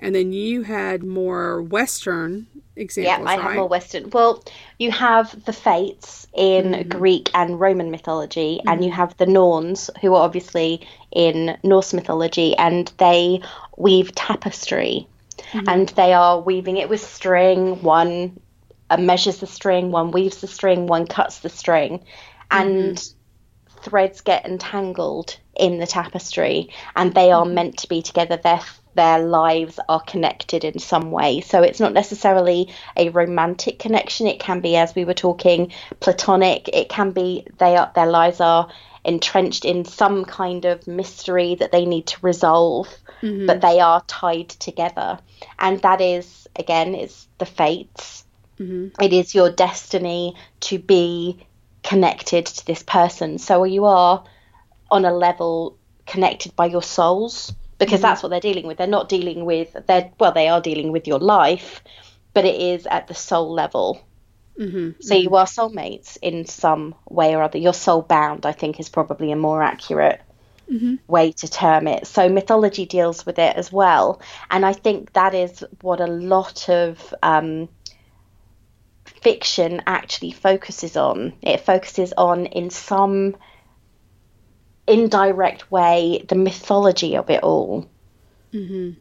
And 0.00 0.14
then 0.14 0.32
you 0.32 0.62
had 0.62 1.04
more 1.04 1.62
Western 1.62 2.46
examples. 2.74 3.06
Yeah, 3.06 3.30
I 3.30 3.36
right? 3.36 3.40
have 3.40 3.56
more 3.56 3.68
Western. 3.68 4.10
Well, 4.10 4.42
you 4.78 4.90
have 4.90 5.44
the 5.44 5.52
Fates 5.52 6.26
in 6.34 6.72
mm-hmm. 6.72 6.88
Greek 6.88 7.30
and 7.34 7.60
Roman 7.60 7.90
mythology, 7.90 8.58
mm-hmm. 8.58 8.68
and 8.68 8.84
you 8.84 8.90
have 8.90 9.16
the 9.18 9.26
Norns, 9.26 9.90
who 10.00 10.14
are 10.14 10.22
obviously 10.22 10.86
in 11.12 11.56
Norse 11.62 11.92
mythology, 11.92 12.56
and 12.56 12.90
they 12.96 13.42
weave 13.76 14.14
tapestry, 14.14 15.06
mm-hmm. 15.52 15.68
and 15.68 15.90
they 15.90 16.14
are 16.14 16.40
weaving 16.40 16.78
it 16.78 16.88
with 16.88 17.02
string. 17.02 17.82
One 17.82 18.40
uh, 18.88 18.96
measures 18.96 19.38
the 19.38 19.46
string, 19.46 19.90
one 19.90 20.10
weaves 20.12 20.40
the 20.40 20.48
string, 20.48 20.86
one 20.86 21.06
cuts 21.06 21.40
the 21.40 21.50
string, 21.50 22.02
and 22.50 22.96
mm-hmm. 22.96 23.78
threads 23.82 24.22
get 24.22 24.46
entangled 24.46 25.38
in 25.54 25.78
the 25.78 25.86
tapestry, 25.86 26.70
and 26.96 27.12
they 27.12 27.30
are 27.32 27.44
mm-hmm. 27.44 27.54
meant 27.54 27.78
to 27.80 27.88
be 27.88 28.00
together. 28.00 28.38
Their 28.38 28.62
their 28.94 29.18
lives 29.18 29.78
are 29.88 30.00
connected 30.00 30.64
in 30.64 30.78
some 30.78 31.10
way. 31.10 31.40
So 31.40 31.62
it's 31.62 31.80
not 31.80 31.92
necessarily 31.92 32.72
a 32.96 33.10
romantic 33.10 33.78
connection. 33.78 34.26
It 34.26 34.40
can 34.40 34.60
be, 34.60 34.76
as 34.76 34.94
we 34.94 35.04
were 35.04 35.14
talking, 35.14 35.72
platonic. 36.00 36.68
It 36.68 36.88
can 36.88 37.12
be 37.12 37.46
they 37.58 37.76
are 37.76 37.90
their 37.94 38.06
lives 38.06 38.40
are 38.40 38.68
entrenched 39.04 39.64
in 39.64 39.84
some 39.84 40.24
kind 40.24 40.64
of 40.64 40.86
mystery 40.86 41.54
that 41.54 41.72
they 41.72 41.86
need 41.86 42.06
to 42.06 42.18
resolve, 42.20 42.88
mm-hmm. 43.22 43.46
but 43.46 43.60
they 43.60 43.80
are 43.80 44.02
tied 44.06 44.48
together. 44.48 45.18
And 45.58 45.80
that 45.82 46.00
is 46.00 46.48
again 46.56 46.94
is 46.94 47.26
the 47.38 47.46
fates. 47.46 48.24
Mm-hmm. 48.58 49.02
It 49.02 49.12
is 49.12 49.34
your 49.34 49.50
destiny 49.50 50.34
to 50.60 50.78
be 50.78 51.46
connected 51.82 52.46
to 52.46 52.66
this 52.66 52.82
person. 52.82 53.38
So 53.38 53.64
you 53.64 53.86
are 53.86 54.24
on 54.90 55.04
a 55.04 55.12
level 55.12 55.78
connected 56.06 56.54
by 56.56 56.66
your 56.66 56.82
souls 56.82 57.54
because 57.80 57.94
mm-hmm. 57.94 58.02
that's 58.02 58.22
what 58.22 58.28
they're 58.28 58.38
dealing 58.38 58.66
with. 58.66 58.78
They're 58.78 58.86
not 58.86 59.08
dealing 59.08 59.44
with 59.44 59.74
they're 59.88 60.12
well, 60.20 60.32
they 60.32 60.48
are 60.48 60.60
dealing 60.60 60.92
with 60.92 61.08
your 61.08 61.18
life, 61.18 61.82
but 62.32 62.44
it 62.44 62.60
is 62.60 62.86
at 62.86 63.08
the 63.08 63.14
soul 63.14 63.52
level. 63.52 64.00
Mm-hmm. 64.58 65.00
So 65.00 65.14
you 65.14 65.30
mm-hmm. 65.30 65.34
are 65.34 65.46
soulmates 65.46 66.18
in 66.20 66.46
some 66.46 66.94
way 67.08 67.34
or 67.34 67.42
other. 67.42 67.58
You're 67.58 67.72
soul 67.72 68.02
bound, 68.02 68.46
I 68.46 68.52
think, 68.52 68.78
is 68.78 68.90
probably 68.90 69.32
a 69.32 69.36
more 69.36 69.62
accurate 69.62 70.20
mm-hmm. 70.70 70.96
way 71.08 71.32
to 71.32 71.48
term 71.48 71.88
it. 71.88 72.06
So 72.06 72.28
mythology 72.28 72.84
deals 72.84 73.24
with 73.24 73.38
it 73.38 73.56
as 73.56 73.72
well, 73.72 74.20
and 74.50 74.64
I 74.64 74.74
think 74.74 75.14
that 75.14 75.34
is 75.34 75.64
what 75.80 76.00
a 76.00 76.06
lot 76.06 76.68
of 76.68 77.14
um, 77.22 77.70
fiction 79.06 79.82
actually 79.86 80.32
focuses 80.32 80.96
on. 80.96 81.32
It 81.40 81.60
focuses 81.60 82.12
on 82.16 82.44
in 82.46 82.68
some 82.68 83.36
indirect 84.90 85.70
way 85.70 86.24
the 86.28 86.34
mythology 86.34 87.16
of 87.16 87.30
it 87.30 87.42
all. 87.42 87.88
Mm-hmm. 88.52 88.98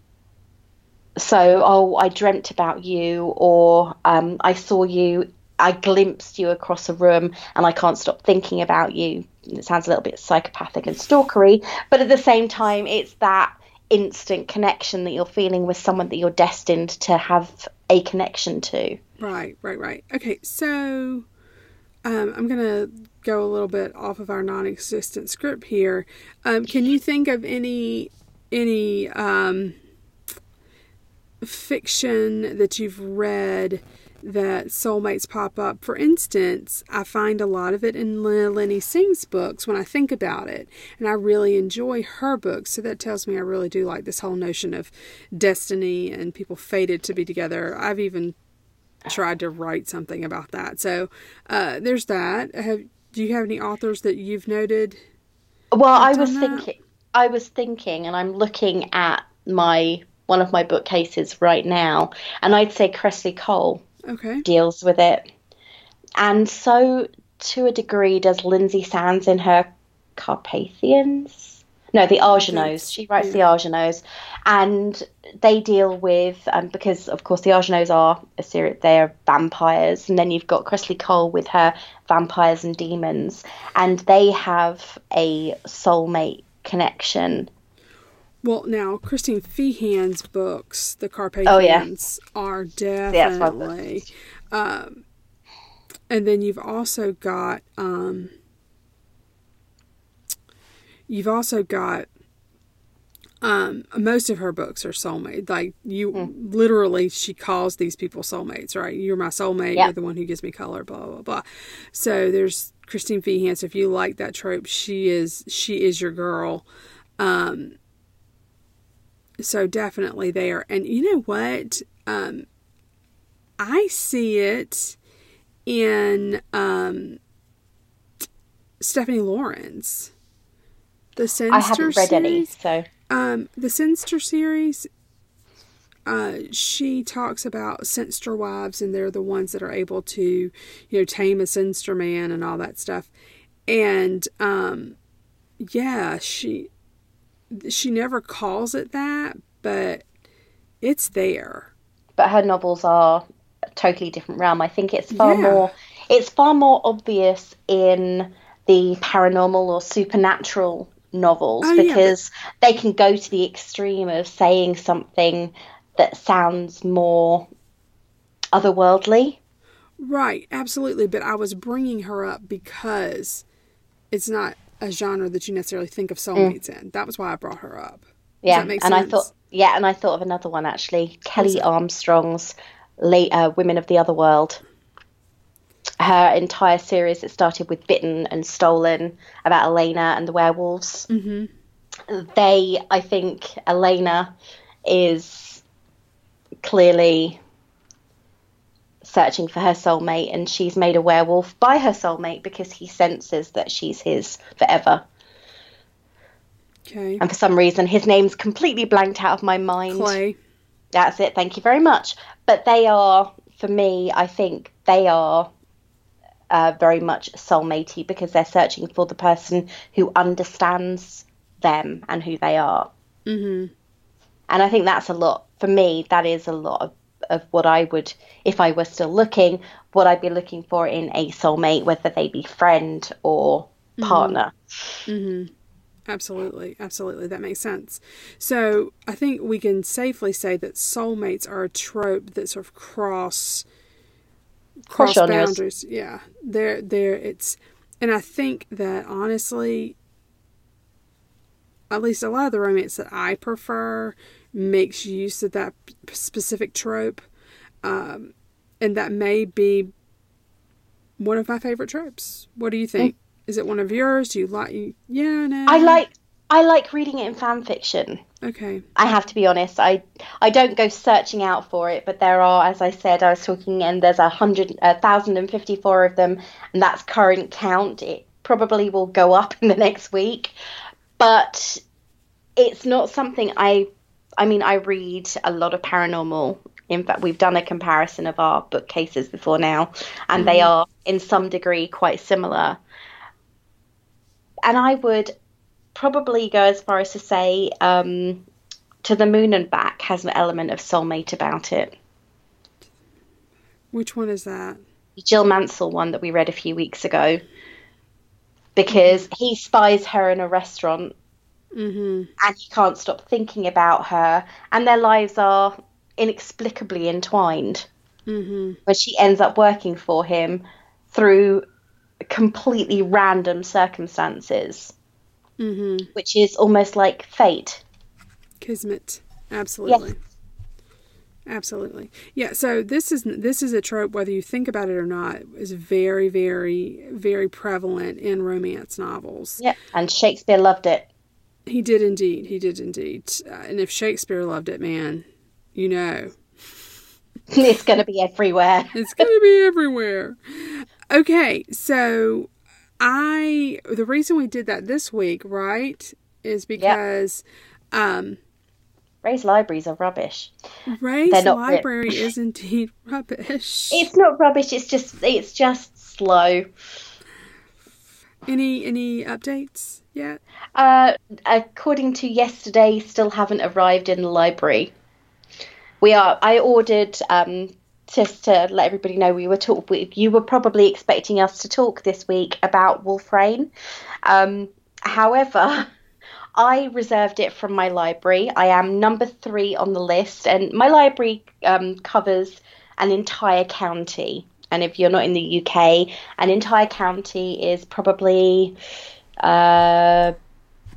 So, 1.18 1.62
oh, 1.66 1.96
I 1.96 2.10
dreamt 2.10 2.52
about 2.52 2.86
you, 2.86 3.26
or 3.36 3.96
um, 4.06 4.38
I 4.40 4.54
saw 4.54 4.84
you, 4.84 5.34
I 5.58 5.74
glimpsed 5.74 6.40
you 6.40 6.50
across 6.50 6.88
a 6.88 6.94
room, 6.94 7.34
and 7.56 7.66
I 7.66 7.72
can't 7.72 7.98
stop 7.98 8.22
thinking 8.22 8.62
about 8.62 8.94
you. 8.94 9.26
It 9.44 9.66
sounds 9.66 9.88
a 9.88 9.90
little 9.90 10.04
bit 10.04 10.20
psychopathic 10.20 10.88
and 10.88 10.96
stalkery, 10.96 11.66
but 11.90 12.00
at 12.00 12.08
the 12.08 12.18
same 12.18 12.48
time, 12.48 12.88
it's 12.88 13.14
that 13.16 13.54
instant 13.90 14.48
connection 14.48 15.04
that 15.04 15.12
you're 15.12 15.26
feeling 15.26 15.66
with 15.66 15.76
someone 15.76 16.10
that 16.10 16.18
you're 16.18 16.30
destined 16.30 16.90
to 16.90 17.18
have 17.18 17.68
a 17.90 18.02
connection 18.04 18.62
to. 18.62 18.98
Right, 19.20 19.58
right, 19.62 19.80
right. 19.80 20.04
Okay, 20.14 20.40
so 20.44 21.26
um, 22.06 22.34
I'm 22.36 22.48
going 22.48 22.60
to 22.60 23.09
go 23.24 23.44
a 23.44 23.48
little 23.48 23.68
bit 23.68 23.96
off 23.96 24.20
of 24.20 24.30
our 24.30 24.44
non-existent 24.44 25.30
script 25.30 25.66
here. 25.66 26.06
Um, 26.46 26.66
can 26.66 26.86
you 26.86 27.00
think 27.00 27.28
of 27.28 27.44
any 27.44 28.12
any 28.52 29.10
um, 29.10 29.76
fiction 31.44 32.58
that 32.58 32.80
you've 32.80 33.00
read 33.00 33.82
that 34.24 34.68
soulmates 34.68 35.30
pop 35.30 35.60
up? 35.60 35.84
For 35.84 35.96
instance, 35.96 36.84
I 36.90 37.04
find 37.04 37.40
a 37.40 37.46
lot 37.46 37.74
of 37.74 37.84
it 37.84 37.96
in 37.96 38.22
Nalini 38.22 38.80
Singh's 38.80 39.26
books 39.26 39.68
when 39.68 39.78
I 39.78 39.84
think 39.84 40.12
about 40.12 40.48
it, 40.48 40.68
and 40.98 41.08
I 41.08 41.12
really 41.12 41.58
enjoy 41.58 42.04
her 42.04 42.38
books. 42.38 42.72
So 42.72 42.82
that 42.82 43.00
tells 43.00 43.28
me 43.28 43.38
I 43.38 43.42
really 43.42 43.70
do 43.70 43.86
like 43.86 44.06
this 44.06 44.20
whole 44.20 44.36
notion 44.36 44.74
of 44.74 44.92
destiny 45.36 46.12
and 46.12 46.34
people 46.34 46.56
fated 46.56 47.04
to 47.04 47.14
be 47.14 47.26
together. 47.26 47.78
I've 47.78 48.00
even 48.00 48.36
tried 49.08 49.40
to 49.40 49.50
write 49.50 49.88
something 49.88 50.26
about 50.26 50.52
that. 50.52 50.80
So 50.80 51.10
uh, 51.50 51.80
there's 51.80 52.06
that. 52.06 52.54
Have 52.56 52.82
do 53.12 53.24
you 53.24 53.34
have 53.34 53.44
any 53.46 53.60
authors 53.60 54.02
that 54.02 54.18
you've 54.18 54.48
noted? 54.48 54.98
Well, 55.72 55.90
I 55.90 56.14
was 56.14 56.34
that? 56.34 56.40
thinking. 56.40 56.84
I 57.14 57.28
was 57.28 57.48
thinking, 57.48 58.06
and 58.06 58.16
I'm 58.16 58.34
looking 58.34 58.94
at 58.94 59.24
my 59.46 60.04
one 60.28 60.42
of 60.42 60.52
my 60.52 60.64
bookcases 60.64 61.42
right 61.42 61.66
now, 61.66 62.12
and 62.42 62.56
I'd 62.56 62.72
say 62.72 62.92
Kresley 62.92 63.36
Cole 63.36 63.82
okay. 64.08 64.42
deals 64.42 64.84
with 64.84 65.00
it, 65.00 65.32
and 66.16 66.48
so 66.48 67.08
to 67.40 67.66
a 67.66 67.72
degree 67.72 68.20
does 68.20 68.44
Lynsay 68.44 68.84
Sands 68.84 69.28
in 69.28 69.40
her 69.40 69.66
Carpathians. 70.16 71.59
No, 71.94 72.06
the 72.06 72.20
Argeneaus. 72.20 72.92
She 72.92 73.06
writes 73.08 73.32
the 73.32 73.40
Argeneaus, 73.40 74.04
and 74.46 75.02
they 75.42 75.60
deal 75.60 75.98
with 75.98 76.48
um, 76.52 76.68
because 76.68 77.08
of 77.08 77.24
course 77.24 77.42
the 77.42 77.52
Argeneaus 77.52 77.94
are 77.94 78.22
a 78.38 78.44
series. 78.44 78.78
They 78.82 79.00
are 79.00 79.14
vampires, 79.26 80.10
and 80.10 80.18
then 80.18 80.32
you've 80.32 80.48
got 80.48 80.66
Kresley 80.66 80.98
Cole 80.98 81.32
with 81.32 81.48
her 81.48 81.74
vampires 82.08 82.64
and 82.64 82.76
demons, 82.76 83.44
and 83.76 84.00
they 84.00 84.32
have 84.32 84.98
a 85.16 85.56
soulmate 85.66 86.44
connection. 86.64 87.50
Well, 88.44 88.64
now 88.66 88.98
Christine 88.98 89.42
Feehan's 89.42 90.26
books, 90.26 90.96
the 90.96 91.10
Carpathians, 91.10 92.20
oh, 92.36 92.40
yeah. 92.40 92.48
are 92.48 92.66
definitely. 92.66 94.04
Yeah, 94.52 94.58
um, 94.58 95.04
and 96.10 96.26
then 96.26 96.42
you've 96.42 96.58
also 96.58 97.12
got 97.14 97.62
um, 97.78 98.30
You've 101.10 101.28
also 101.28 101.64
got 101.64 102.08
um, 103.42 103.86
most 103.98 104.30
of 104.30 104.38
her 104.38 104.52
books 104.52 104.86
are 104.86 104.92
soulmate. 104.92 105.50
Like 105.50 105.74
you, 105.84 106.12
mm. 106.12 106.54
literally, 106.54 107.10
she 107.10 107.34
calls 107.34 107.78
these 107.78 107.96
people 107.96 108.22
soulmates. 108.22 108.76
Right? 108.76 108.96
You're 108.96 109.16
my 109.16 109.28
soulmate. 109.28 109.76
Yep. 109.76 109.86
You're 109.86 109.94
the 109.94 110.02
one 110.02 110.18
who 110.18 110.26
gives 110.26 110.44
me 110.44 110.52
color. 110.52 110.84
Blah 110.84 111.06
blah 111.06 111.22
blah. 111.22 111.42
So 111.92 112.32
there's 112.32 112.74
Christine 112.86 113.22
Feehan. 113.22 113.58
So 113.58 113.66
if 113.66 113.76
you 113.76 113.90
like 113.90 114.18
that 114.18 114.36
trope, 114.36 114.66
she 114.66 115.08
is 115.08 115.44
she 115.48 115.82
is 115.82 116.00
your 116.00 116.12
girl. 116.12 116.66
Um, 117.18 117.80
so 119.42 119.68
definitely 119.68 120.32
there. 120.32 120.66
And 120.70 120.86
you 120.86 121.02
know 121.02 121.22
what? 121.22 121.82
Um, 122.06 122.46
I 123.58 123.88
see 123.88 124.40
it 124.40 124.96
in 125.66 126.42
um, 126.54 127.20
Stephanie 128.80 129.20
Laurens 129.20 130.12
the 131.20 131.28
Cynster 131.28 131.54
I 131.54 131.60
haven't 131.60 131.98
read 131.98 132.10
series, 132.10 132.14
any, 132.14 132.46
so 132.46 132.84
um, 133.10 133.50
the 133.58 133.70
Cynster 133.70 134.22
series. 134.22 134.88
Uh, 136.06 136.38
she 136.52 137.04
talks 137.04 137.46
about 137.46 137.86
Cynster 137.86 138.38
wives, 138.38 138.82
and 138.82 138.96
they're 138.96 139.12
the 139.12 139.22
ones 139.22 139.52
that 139.52 139.62
are 139.62 139.72
able 139.72 140.02
to, 140.02 140.22
you 140.22 141.00
know, 141.00 141.04
tame 141.04 141.42
a 141.42 141.44
Cynster 141.46 141.94
man 141.94 142.32
and 142.32 142.42
all 142.42 142.58
that 142.58 142.80
stuff. 142.80 143.12
And 143.68 144.26
um, 144.40 144.96
yeah, 145.58 146.18
she 146.20 146.70
she 147.68 147.92
never 147.92 148.22
calls 148.22 148.74
it 148.74 148.94
that, 148.94 149.38
but 149.62 150.04
it's 150.82 151.10
there. 151.10 151.74
But 152.16 152.30
her 152.30 152.44
novels 152.44 152.86
are 152.86 153.26
a 153.62 153.70
totally 153.72 154.10
different 154.10 154.40
realm. 154.40 154.62
I 154.62 154.70
think 154.70 154.94
it's 154.94 155.12
far 155.12 155.36
yeah. 155.36 155.42
more 155.42 155.72
it's 156.10 156.30
far 156.30 156.54
more 156.54 156.80
obvious 156.86 157.56
in 157.68 158.34
the 158.68 158.96
paranormal 159.02 159.68
or 159.68 159.82
supernatural 159.82 160.90
novels 161.12 161.66
oh, 161.68 161.76
because 161.76 162.32
yeah, 162.34 162.52
but... 162.60 162.68
they 162.68 162.74
can 162.78 162.94
go 162.94 163.16
to 163.16 163.32
the 163.32 163.46
extreme 163.46 164.10
of 164.10 164.28
saying 164.28 164.76
something 164.76 165.54
that 165.98 166.18
sounds 166.18 166.84
more 166.84 167.48
otherworldly. 168.54 169.40
Right, 169.98 170.48
absolutely. 170.52 171.08
But 171.08 171.22
I 171.22 171.36
was 171.36 171.54
bringing 171.54 172.04
her 172.04 172.26
up 172.26 172.48
because 172.48 173.44
it's 174.12 174.30
not 174.30 174.56
a 174.82 174.92
genre 174.92 175.30
that 175.30 175.48
you 175.48 175.54
necessarily 175.54 175.88
think 175.88 176.12
of 176.12 176.18
soulmates 176.18 176.70
mm. 176.70 176.82
in. 176.82 176.90
That 176.92 177.06
was 177.06 177.18
why 177.18 177.34
I 177.34 177.36
brought 177.36 177.60
her 177.60 177.78
up. 177.78 178.06
Yeah, 178.42 178.62
and 178.62 178.72
sense? 178.82 178.94
I 178.94 179.06
thought, 179.06 179.32
yeah, 179.52 179.76
and 179.76 179.86
I 179.86 179.94
thought 179.94 180.16
of 180.16 180.22
another 180.22 180.50
one 180.50 180.66
actually, 180.66 181.20
Kelley 181.26 181.62
Armstrong's 181.62 182.56
late 182.98 183.34
uh, 183.34 183.52
"Women 183.56 183.78
of 183.78 183.88
the 183.88 183.98
Other 183.98 184.14
World." 184.14 184.62
Her 186.00 186.34
entire 186.34 186.78
series 186.78 187.22
that 187.22 187.32
started 187.32 187.70
with 187.70 187.86
Bitten 187.88 188.28
and 188.28 188.46
Stolen 188.46 189.18
about 189.44 189.66
Elena 189.66 190.16
and 190.18 190.28
the 190.28 190.32
werewolves. 190.32 191.06
Mm-hmm. 191.08 191.46
They, 192.36 192.80
I 192.90 193.02
think, 193.02 193.46
Elena 193.68 194.36
is 194.86 195.62
clearly 196.64 197.40
searching 199.04 199.48
for 199.48 199.60
her 199.60 199.74
soulmate, 199.74 200.34
and 200.34 200.48
she's 200.48 200.78
made 200.78 200.96
a 200.96 201.02
werewolf 201.02 201.60
by 201.60 201.78
her 201.78 201.92
soulmate 201.92 202.44
because 202.44 202.72
he 202.72 202.88
senses 202.88 203.52
that 203.52 203.72
she's 203.72 204.00
his 204.00 204.38
forever. 204.58 205.04
Okay. 206.88 207.18
And 207.20 207.30
for 207.30 207.36
some 207.36 207.58
reason, 207.58 207.88
his 207.88 208.08
name's 208.08 208.36
completely 208.36 208.86
blanked 208.86 209.22
out 209.24 209.34
of 209.34 209.44
my 209.44 209.58
mind. 209.58 210.00
Clay. 210.00 210.38
That's 210.92 211.20
it. 211.20 211.36
Thank 211.36 211.58
you 211.58 211.64
very 211.64 211.80
much. 211.80 212.16
But 212.46 212.66
they 212.66 212.88
are, 212.88 213.32
for 213.58 213.68
me, 213.68 214.12
I 214.14 214.28
think 214.28 214.72
they 214.86 215.08
are 215.08 215.52
uh, 216.50 216.74
very 216.80 217.00
much 217.00 217.32
soulmatey 217.34 218.06
because 218.06 218.32
they're 218.32 218.46
searching 218.46 218.88
for 218.88 219.06
the 219.06 219.16
person 219.16 219.70
who 219.94 220.12
understands 220.16 221.26
them 221.62 222.04
and 222.08 222.24
who 222.24 222.38
they 222.38 222.58
are. 222.58 222.90
Mm-hmm. 223.26 223.74
And 224.50 224.64
I 224.64 224.70
think 224.70 224.86
that's 224.86 225.10
a 225.10 225.14
lot, 225.14 225.46
for 225.60 225.68
me, 225.68 226.06
that 226.10 226.26
is 226.26 226.48
a 226.48 226.52
lot 226.52 226.82
of, 226.82 226.94
of 227.30 227.44
what 227.52 227.66
I 227.66 227.84
would, 227.86 228.14
if 228.46 228.60
I 228.60 228.72
were 228.72 228.86
still 228.86 229.14
looking, 229.14 229.62
what 229.92 230.08
I'd 230.08 230.22
be 230.22 230.30
looking 230.30 230.64
for 230.64 230.88
in 230.88 231.12
a 231.16 231.30
soulmate, 231.32 231.84
whether 231.84 232.10
they 232.10 232.30
be 232.30 232.44
friend 232.44 233.08
or 233.24 233.68
partner. 234.00 234.52
Mm-hmm. 235.06 235.54
Absolutely, 236.08 236.76
absolutely, 236.80 237.28
that 237.28 237.42
makes 237.42 237.60
sense. 237.60 238.02
So 238.40 238.94
I 239.08 239.14
think 239.14 239.42
we 239.42 239.60
can 239.60 239.84
safely 239.84 240.34
say 240.34 240.58
that 240.58 240.74
soulmates 240.74 241.48
are 241.48 241.64
a 241.64 241.70
trope 241.70 242.32
that 242.32 242.50
sort 242.50 242.66
of 242.66 242.74
cross 242.74 243.64
cross 244.88 245.16
boundaries. 245.16 245.86
Yeah, 245.88 246.20
they're 246.44 246.82
they're 246.82 247.16
it's, 247.16 247.58
and 248.00 248.12
I 248.12 248.22
think 248.22 248.66
that 248.72 249.06
honestly, 249.06 249.96
at 251.92 252.02
least 252.02 252.24
a 252.24 252.30
lot 252.30 252.48
of 252.48 252.52
the 252.52 252.60
romance 252.60 252.96
that 252.98 253.08
I 253.12 253.36
prefer 253.36 254.14
makes 254.54 255.06
use 255.06 255.44
of 255.44 255.52
that 255.52 255.74
specific 256.12 256.74
trope, 256.74 257.22
um, 257.84 258.34
and 258.80 258.96
that 258.96 259.12
may 259.12 259.46
be 259.46 259.92
one 261.18 261.38
of 261.38 261.48
my 261.48 261.60
favorite 261.60 261.90
tropes. 261.90 262.48
What 262.56 262.70
do 262.72 262.78
you 262.78 262.88
think? 262.88 263.16
Mm. 263.16 263.18
Is 263.48 263.58
it 263.58 263.66
one 263.66 263.80
of 263.80 263.92
yours? 263.92 264.30
Do 264.30 264.40
you 264.40 264.48
like? 264.48 264.72
You, 264.72 264.94
yeah, 265.08 265.48
no. 265.48 265.66
I 265.68 265.80
like 265.80 266.10
I 266.50 266.64
like 266.64 266.94
reading 266.94 267.20
it 267.20 267.28
in 267.28 267.36
fan 267.36 267.64
fiction. 267.64 268.20
Okay. 268.42 268.82
I 268.96 269.06
have 269.06 269.26
to 269.28 269.36
be 269.36 269.46
honest. 269.46 269.80
I 269.80 270.02
I 270.42 270.50
don't 270.50 270.76
go 270.76 270.88
searching 270.88 271.44
out 271.44 271.70
for 271.70 271.90
it, 271.90 272.06
but 272.06 272.20
there 272.20 272.42
are, 272.42 272.66
as 272.66 272.82
I 272.82 272.90
said, 272.90 273.22
I 273.22 273.32
was 273.32 273.46
talking, 273.46 273.84
and 273.84 274.02
there's 274.02 274.20
a 274.20 274.30
hundred, 274.30 274.78
a 274.82 275.00
thousand 275.00 275.38
and 275.38 275.50
fifty-four 275.50 276.06
of 276.06 276.16
them, 276.16 276.40
and 276.74 276.82
that's 276.82 277.04
current 277.04 277.52
count. 277.52 278.02
It 278.02 278.26
probably 278.44 278.90
will 278.90 279.06
go 279.06 279.34
up 279.34 279.54
in 279.62 279.68
the 279.68 279.76
next 279.76 280.12
week, 280.12 280.52
but 281.18 281.78
it's 282.56 282.86
not 282.86 283.10
something 283.10 283.52
I. 283.56 283.88
I 284.38 284.46
mean, 284.46 284.64
I 284.64 284.76
read 284.76 285.30
a 285.44 285.52
lot 285.52 285.74
of 285.74 285.82
paranormal. 285.82 286.58
In 286.88 287.04
fact, 287.04 287.22
we've 287.22 287.38
done 287.38 287.58
a 287.58 287.62
comparison 287.62 288.26
of 288.26 288.40
our 288.40 288.64
bookcases 288.64 289.28
before 289.28 289.60
now, 289.60 289.92
and 290.28 290.40
mm-hmm. 290.40 290.46
they 290.46 290.62
are 290.62 290.88
in 291.06 291.20
some 291.20 291.50
degree 291.50 291.88
quite 291.88 292.20
similar 292.20 292.78
and 294.64 294.78
I 294.78 294.96
would 294.96 295.32
probably 296.00 296.50
go 296.50 296.64
as 296.64 296.82
far 296.82 297.00
as 297.00 297.12
to 297.12 297.20
say 297.20 297.70
um, 297.82 298.46
To 299.04 299.18
the 299.18 299.26
Moon 299.26 299.54
and 299.54 299.70
Back 299.70 300.02
has 300.04 300.24
an 300.24 300.32
element 300.32 300.72
of 300.72 300.80
soulmate 300.80 301.34
about 301.34 301.74
it. 301.74 301.94
Which 303.92 304.16
one 304.16 304.30
is 304.30 304.46
that? 304.46 304.78
Jill 305.18 305.44
Mansell 305.44 305.92
one 305.92 306.12
that 306.12 306.22
we 306.22 306.32
read 306.32 306.48
a 306.48 306.54
few 306.54 306.74
weeks 306.74 307.04
ago. 307.04 307.42
Because 308.76 309.28
he 309.38 309.58
spies 309.58 310.06
her 310.06 310.30
in 310.30 310.40
a 310.40 310.48
restaurant 310.48 311.18
mm-hmm. 311.76 312.32
and 312.46 312.56
he 312.58 312.70
can't 312.70 312.98
stop 312.98 313.28
thinking 313.28 313.68
about 313.68 314.06
her, 314.06 314.46
and 314.72 314.88
their 314.88 314.96
lives 314.98 315.38
are 315.38 315.84
inexplicably 316.18 317.10
entwined. 317.10 317.86
Mm-hmm. 318.26 318.80
When 318.86 318.96
she 318.96 319.18
ends 319.18 319.42
up 319.42 319.58
working 319.58 319.98
for 319.98 320.24
him 320.24 320.64
through 321.10 321.64
completely 322.30 323.02
random 323.02 323.64
circumstances, 323.64 324.94
mm-hmm. 325.60 326.06
which 326.14 326.36
is 326.36 326.56
almost 326.56 326.96
like 326.96 327.24
fate. 327.24 327.84
Kismet, 328.60 329.22
absolutely. 329.52 330.10
Yes. 330.10 330.18
Absolutely, 331.48 332.12
yeah. 332.36 332.54
So 332.54 332.84
this 332.84 333.12
is 333.12 333.24
this 333.24 333.64
is 333.64 333.74
a 333.74 333.82
trope, 333.82 334.12
whether 334.12 334.30
you 334.30 334.42
think 334.42 334.68
about 334.68 334.88
it 334.88 334.98
or 334.98 335.08
not, 335.08 335.42
is 335.58 335.72
very, 335.72 336.30
very, 336.30 337.04
very 337.12 337.50
prevalent 337.50 338.20
in 338.20 338.44
romance 338.44 339.00
novels. 339.00 339.60
Yeah, 339.60 339.74
and 339.96 340.12
Shakespeare 340.12 340.60
loved 340.60 340.86
it. 340.86 341.10
He 341.66 341.82
did 341.82 342.04
indeed. 342.04 342.46
He 342.46 342.60
did 342.60 342.80
indeed. 342.80 343.32
Uh, 343.50 343.54
and 343.68 343.80
if 343.80 343.90
Shakespeare 343.90 344.44
loved 344.44 344.70
it, 344.70 344.80
man, 344.80 345.26
you 345.74 345.90
know, 345.90 346.32
it's 347.48 347.84
going 347.84 348.00
to 348.00 348.06
be 348.06 348.22
everywhere. 348.22 348.88
it's 348.94 349.14
going 349.16 349.28
to 349.28 349.40
be 349.42 349.66
everywhere. 349.66 350.38
Okay, 351.12 351.64
so 351.72 352.50
I 353.00 353.80
the 353.86 354.06
reason 354.06 354.38
we 354.38 354.48
did 354.48 354.66
that 354.66 354.88
this 354.88 355.14
week, 355.14 355.42
right, 355.46 356.14
is 356.44 356.66
because 356.66 357.44
yep. 357.94 358.02
um 358.02 358.38
Ray's 359.22 359.44
libraries 359.44 359.86
are 359.88 359.96
rubbish. 359.96 360.52
Ray's 361.02 361.46
library 361.46 362.16
is 362.16 362.38
indeed 362.38 362.92
rubbish. 363.06 363.90
It's 363.92 364.16
not 364.16 364.40
rubbish, 364.40 364.72
it's 364.74 364.88
just 364.88 365.16
it's 365.24 365.54
just 365.54 365.98
slow. 365.98 366.66
Any 368.48 368.86
any 368.86 369.24
updates 369.26 370.02
yet? 370.14 370.42
Uh 370.74 371.14
according 371.46 372.14
to 372.16 372.28
yesterday 372.28 373.00
still 373.00 373.30
haven't 373.30 373.62
arrived 373.62 374.10
in 374.10 374.22
the 374.22 374.30
library. 374.30 374.94
We 376.02 376.14
are 376.14 376.40
I 376.42 376.60
ordered 376.60 377.18
um 377.30 377.70
just 378.12 378.46
to 378.46 378.68
let 378.72 378.88
everybody 378.88 379.18
know, 379.18 379.34
we 379.34 379.48
were 379.48 379.58
talk. 379.58 379.90
You 379.92 380.32
were 380.32 380.42
probably 380.42 380.90
expecting 380.90 381.40
us 381.40 381.60
to 381.60 381.70
talk 381.70 382.04
this 382.04 382.28
week 382.28 382.58
about 382.64 383.04
Wolf 383.04 383.32
Rain. 383.32 383.72
Um, 384.24 384.70
however, 385.02 385.88
I 386.56 386.86
reserved 386.88 387.40
it 387.40 387.54
from 387.54 387.74
my 387.74 387.90
library. 387.90 388.50
I 388.54 388.68
am 388.68 389.00
number 389.00 389.26
three 389.26 389.76
on 389.76 389.94
the 389.94 390.02
list, 390.02 390.48
and 390.48 390.74
my 390.74 390.88
library 390.88 391.44
um, 391.64 391.96
covers 392.00 392.60
an 392.98 393.12
entire 393.12 393.64
county. 393.64 394.46
And 394.72 394.84
if 394.84 395.00
you're 395.00 395.10
not 395.10 395.24
in 395.24 395.34
the 395.34 395.64
UK, 395.66 396.10
an 396.38 396.50
entire 396.50 396.86
county 396.86 397.72
is 397.72 397.86
probably, 397.86 398.76
uh, 399.40 400.34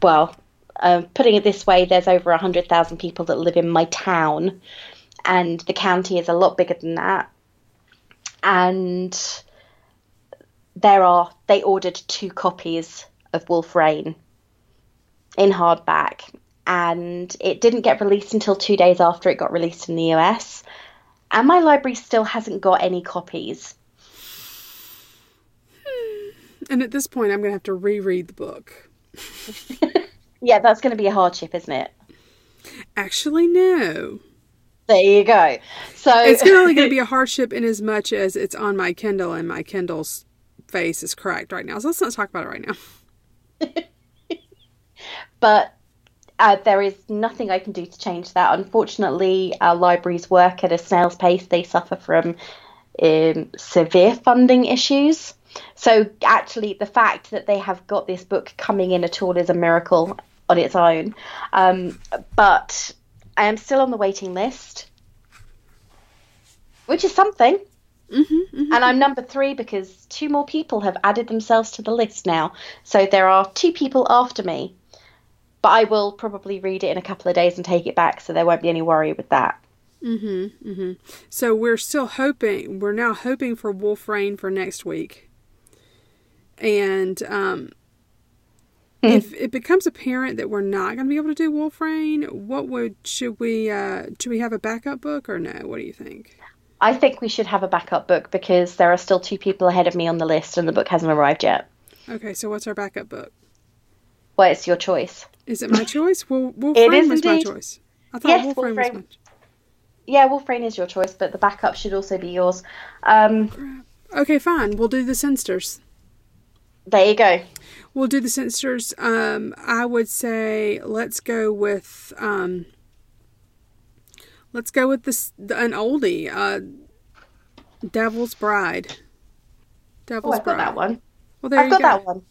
well, 0.02 0.34
uh, 0.80 1.02
putting 1.14 1.36
it 1.36 1.44
this 1.44 1.66
way, 1.66 1.84
there's 1.84 2.08
over 2.08 2.30
100,000 2.30 2.98
people 2.98 3.26
that 3.26 3.38
live 3.38 3.56
in 3.56 3.68
my 3.68 3.84
town 3.86 4.60
and 5.24 5.60
the 5.60 5.72
county 5.72 6.18
is 6.18 6.28
a 6.28 6.34
lot 6.34 6.56
bigger 6.56 6.74
than 6.80 6.96
that. 6.96 7.30
And 8.42 9.18
there 10.76 11.02
are 11.02 11.30
they 11.46 11.62
ordered 11.62 11.94
two 11.94 12.30
copies 12.30 13.06
of 13.32 13.48
Wolf 13.48 13.74
Rain 13.74 14.14
in 15.36 15.50
hardback, 15.50 16.34
and 16.66 17.34
it 17.40 17.60
didn't 17.60 17.82
get 17.82 18.00
released 18.00 18.34
until 18.34 18.56
two 18.56 18.76
days 18.76 19.00
after 19.00 19.30
it 19.30 19.38
got 19.38 19.52
released 19.52 19.88
in 19.88 19.96
the 19.96 20.12
US. 20.14 20.62
And 21.30 21.46
my 21.48 21.60
library 21.60 21.94
still 21.94 22.24
hasn't 22.24 22.60
got 22.60 22.82
any 22.82 23.00
copies. 23.00 23.74
Hmm. 25.86 26.30
And 26.70 26.82
at 26.82 26.90
this 26.90 27.06
point, 27.06 27.32
I'm 27.32 27.40
going 27.40 27.50
to 27.50 27.54
have 27.54 27.62
to 27.64 27.74
reread 27.74 28.28
the 28.28 28.34
book. 28.34 28.90
yeah, 30.42 30.58
that's 30.58 30.80
going 30.80 30.90
to 30.90 31.02
be 31.02 31.06
a 31.06 31.12
hardship, 31.12 31.54
isn't 31.54 31.72
it? 31.72 31.90
Actually, 32.96 33.46
no. 33.46 34.20
There 34.88 35.00
you 35.00 35.24
go. 35.24 35.58
So 35.94 36.12
it's 36.24 36.42
only 36.42 36.74
going 36.74 36.86
to 36.86 36.90
be 36.90 36.98
a 36.98 37.04
hardship 37.04 37.52
in 37.52 37.64
as 37.64 37.80
much 37.80 38.12
as 38.12 38.36
it's 38.36 38.54
on 38.54 38.76
my 38.76 38.92
Kindle 38.92 39.32
and 39.32 39.46
my 39.46 39.62
Kindle's 39.62 40.24
face 40.68 41.02
is 41.02 41.14
correct 41.14 41.52
right 41.52 41.64
now. 41.64 41.78
So 41.78 41.88
let's 41.88 42.00
not 42.00 42.12
talk 42.12 42.30
about 42.30 42.44
it 42.44 42.48
right 42.48 42.66
now. 42.66 44.36
but 45.40 45.74
uh, 46.38 46.56
there 46.64 46.82
is 46.82 46.96
nothing 47.08 47.50
I 47.50 47.60
can 47.60 47.72
do 47.72 47.86
to 47.86 47.98
change 47.98 48.32
that. 48.32 48.58
Unfortunately, 48.58 49.54
our 49.60 49.76
libraries 49.76 50.28
work 50.28 50.64
at 50.64 50.72
a 50.72 50.78
snail's 50.78 51.14
pace. 51.14 51.46
They 51.46 51.62
suffer 51.62 51.94
from 51.94 52.34
um, 53.00 53.50
severe 53.56 54.16
funding 54.16 54.64
issues. 54.64 55.34
So, 55.76 56.10
actually, 56.24 56.74
the 56.74 56.86
fact 56.86 57.30
that 57.30 57.46
they 57.46 57.58
have 57.58 57.86
got 57.86 58.06
this 58.06 58.24
book 58.24 58.52
coming 58.56 58.90
in 58.90 59.04
at 59.04 59.22
all 59.22 59.36
is 59.36 59.50
a 59.50 59.54
miracle 59.54 60.18
on 60.48 60.58
its 60.58 60.74
own. 60.74 61.14
Um, 61.52 62.00
but 62.34 62.92
I 63.36 63.46
am 63.46 63.56
still 63.56 63.80
on 63.80 63.90
the 63.90 63.96
waiting 63.96 64.34
list, 64.34 64.90
which 66.86 67.04
is 67.04 67.14
something. 67.14 67.58
Mm-hmm, 68.10 68.34
mm-hmm. 68.34 68.72
And 68.72 68.84
I'm 68.84 68.98
number 68.98 69.22
three 69.22 69.54
because 69.54 70.04
two 70.06 70.28
more 70.28 70.44
people 70.44 70.80
have 70.80 70.98
added 71.02 71.28
themselves 71.28 71.70
to 71.72 71.82
the 71.82 71.92
list 71.92 72.26
now. 72.26 72.52
So 72.84 73.06
there 73.06 73.28
are 73.28 73.50
two 73.54 73.72
people 73.72 74.06
after 74.10 74.42
me. 74.42 74.76
But 75.62 75.68
I 75.70 75.84
will 75.84 76.12
probably 76.12 76.58
read 76.58 76.82
it 76.84 76.88
in 76.88 76.98
a 76.98 77.02
couple 77.02 77.28
of 77.28 77.36
days 77.36 77.56
and 77.56 77.64
take 77.64 77.86
it 77.86 77.94
back, 77.94 78.20
so 78.20 78.32
there 78.32 78.44
won't 78.44 78.62
be 78.62 78.68
any 78.68 78.82
worry 78.82 79.12
with 79.12 79.28
that. 79.28 79.64
Mm-hmm. 80.02 80.68
Mm-hmm. 80.68 80.92
So 81.30 81.54
we're 81.54 81.76
still 81.76 82.06
hoping. 82.06 82.80
We're 82.80 82.92
now 82.92 83.14
hoping 83.14 83.54
for 83.54 83.70
Wolf 83.70 84.08
Rain 84.08 84.36
for 84.36 84.50
next 84.50 84.84
week. 84.84 85.30
And 86.58 87.22
um. 87.22 87.70
If 89.02 89.34
it 89.34 89.50
becomes 89.50 89.86
apparent 89.86 90.36
that 90.36 90.48
we're 90.48 90.60
not 90.60 90.94
going 90.94 91.06
to 91.06 91.10
be 91.10 91.16
able 91.16 91.28
to 91.30 91.34
do 91.34 91.50
Wolf 91.50 91.80
Rain, 91.80 92.22
what 92.24 92.68
would 92.68 92.94
should 93.04 93.40
we 93.40 93.70
uh, 93.70 94.06
should 94.20 94.30
we 94.30 94.38
have 94.38 94.52
a 94.52 94.58
backup 94.58 95.00
book 95.00 95.28
or 95.28 95.38
no? 95.40 95.60
What 95.64 95.78
do 95.78 95.82
you 95.82 95.92
think? 95.92 96.38
I 96.80 96.94
think 96.94 97.20
we 97.20 97.28
should 97.28 97.46
have 97.46 97.62
a 97.62 97.68
backup 97.68 98.06
book 98.08 98.30
because 98.30 98.76
there 98.76 98.92
are 98.92 98.96
still 98.96 99.20
two 99.20 99.38
people 99.38 99.68
ahead 99.68 99.86
of 99.86 99.94
me 99.94 100.06
on 100.06 100.18
the 100.18 100.26
list 100.26 100.56
and 100.56 100.68
the 100.68 100.72
book 100.72 100.88
hasn't 100.88 101.10
arrived 101.10 101.42
yet. 101.42 101.68
Okay, 102.08 102.34
so 102.34 102.48
what's 102.48 102.66
our 102.66 102.74
backup 102.74 103.08
book? 103.08 103.32
Well, 104.36 104.50
it's 104.50 104.66
your 104.66 104.76
choice. 104.76 105.26
Is 105.46 105.62
it 105.62 105.70
my 105.70 105.84
choice? 105.98 106.28
Well, 106.28 106.52
Wolf 106.56 106.76
Rain 106.76 107.08
was 107.08 107.20
indeed. 107.24 107.46
my 107.46 107.52
choice. 107.54 107.80
I 108.12 108.18
thought 108.18 108.28
yes, 108.28 108.44
Wolf, 108.44 108.56
Wolf 108.56 108.76
Rain 108.76 108.76
was 108.76 108.94
my 108.94 109.02
yeah, 110.06 110.26
Wolf 110.26 110.48
Rain 110.48 110.64
is 110.64 110.76
your 110.76 110.86
choice, 110.86 111.14
but 111.14 111.32
the 111.32 111.38
backup 111.38 111.76
should 111.76 111.94
also 111.94 112.18
be 112.18 112.30
yours. 112.30 112.62
Um, 113.04 113.84
okay, 114.14 114.38
fine. 114.38 114.76
We'll 114.76 114.88
do 114.88 115.04
the 115.04 115.12
Cynsters. 115.12 115.80
There 116.86 117.06
you 117.06 117.14
go. 117.14 117.40
We'll 117.94 118.08
do 118.08 118.20
the 118.20 118.28
Cynsters. 118.28 118.98
Um, 118.98 119.54
I 119.58 119.84
would 119.84 120.08
say 120.08 120.80
let's 120.82 121.20
go 121.20 121.52
with 121.52 122.12
um, 122.18 122.66
let's 124.52 124.70
go 124.70 124.88
with 124.88 125.02
this 125.02 125.32
an 125.38 125.72
oldie, 125.72 126.30
uh, 126.32 126.60
Devil's 127.86 128.34
Bride. 128.34 128.96
Devil's 130.06 130.34
oh, 130.34 130.38
I've 130.38 130.44
Bride. 130.44 130.56
got 130.56 130.64
that 130.64 130.74
one. 130.74 131.02
Well, 131.40 131.50
there 131.50 131.60
you 131.60 131.64
I've 131.66 131.70
got 131.70 131.80
go. 131.80 131.88
that 131.88 132.04
one 132.06 132.22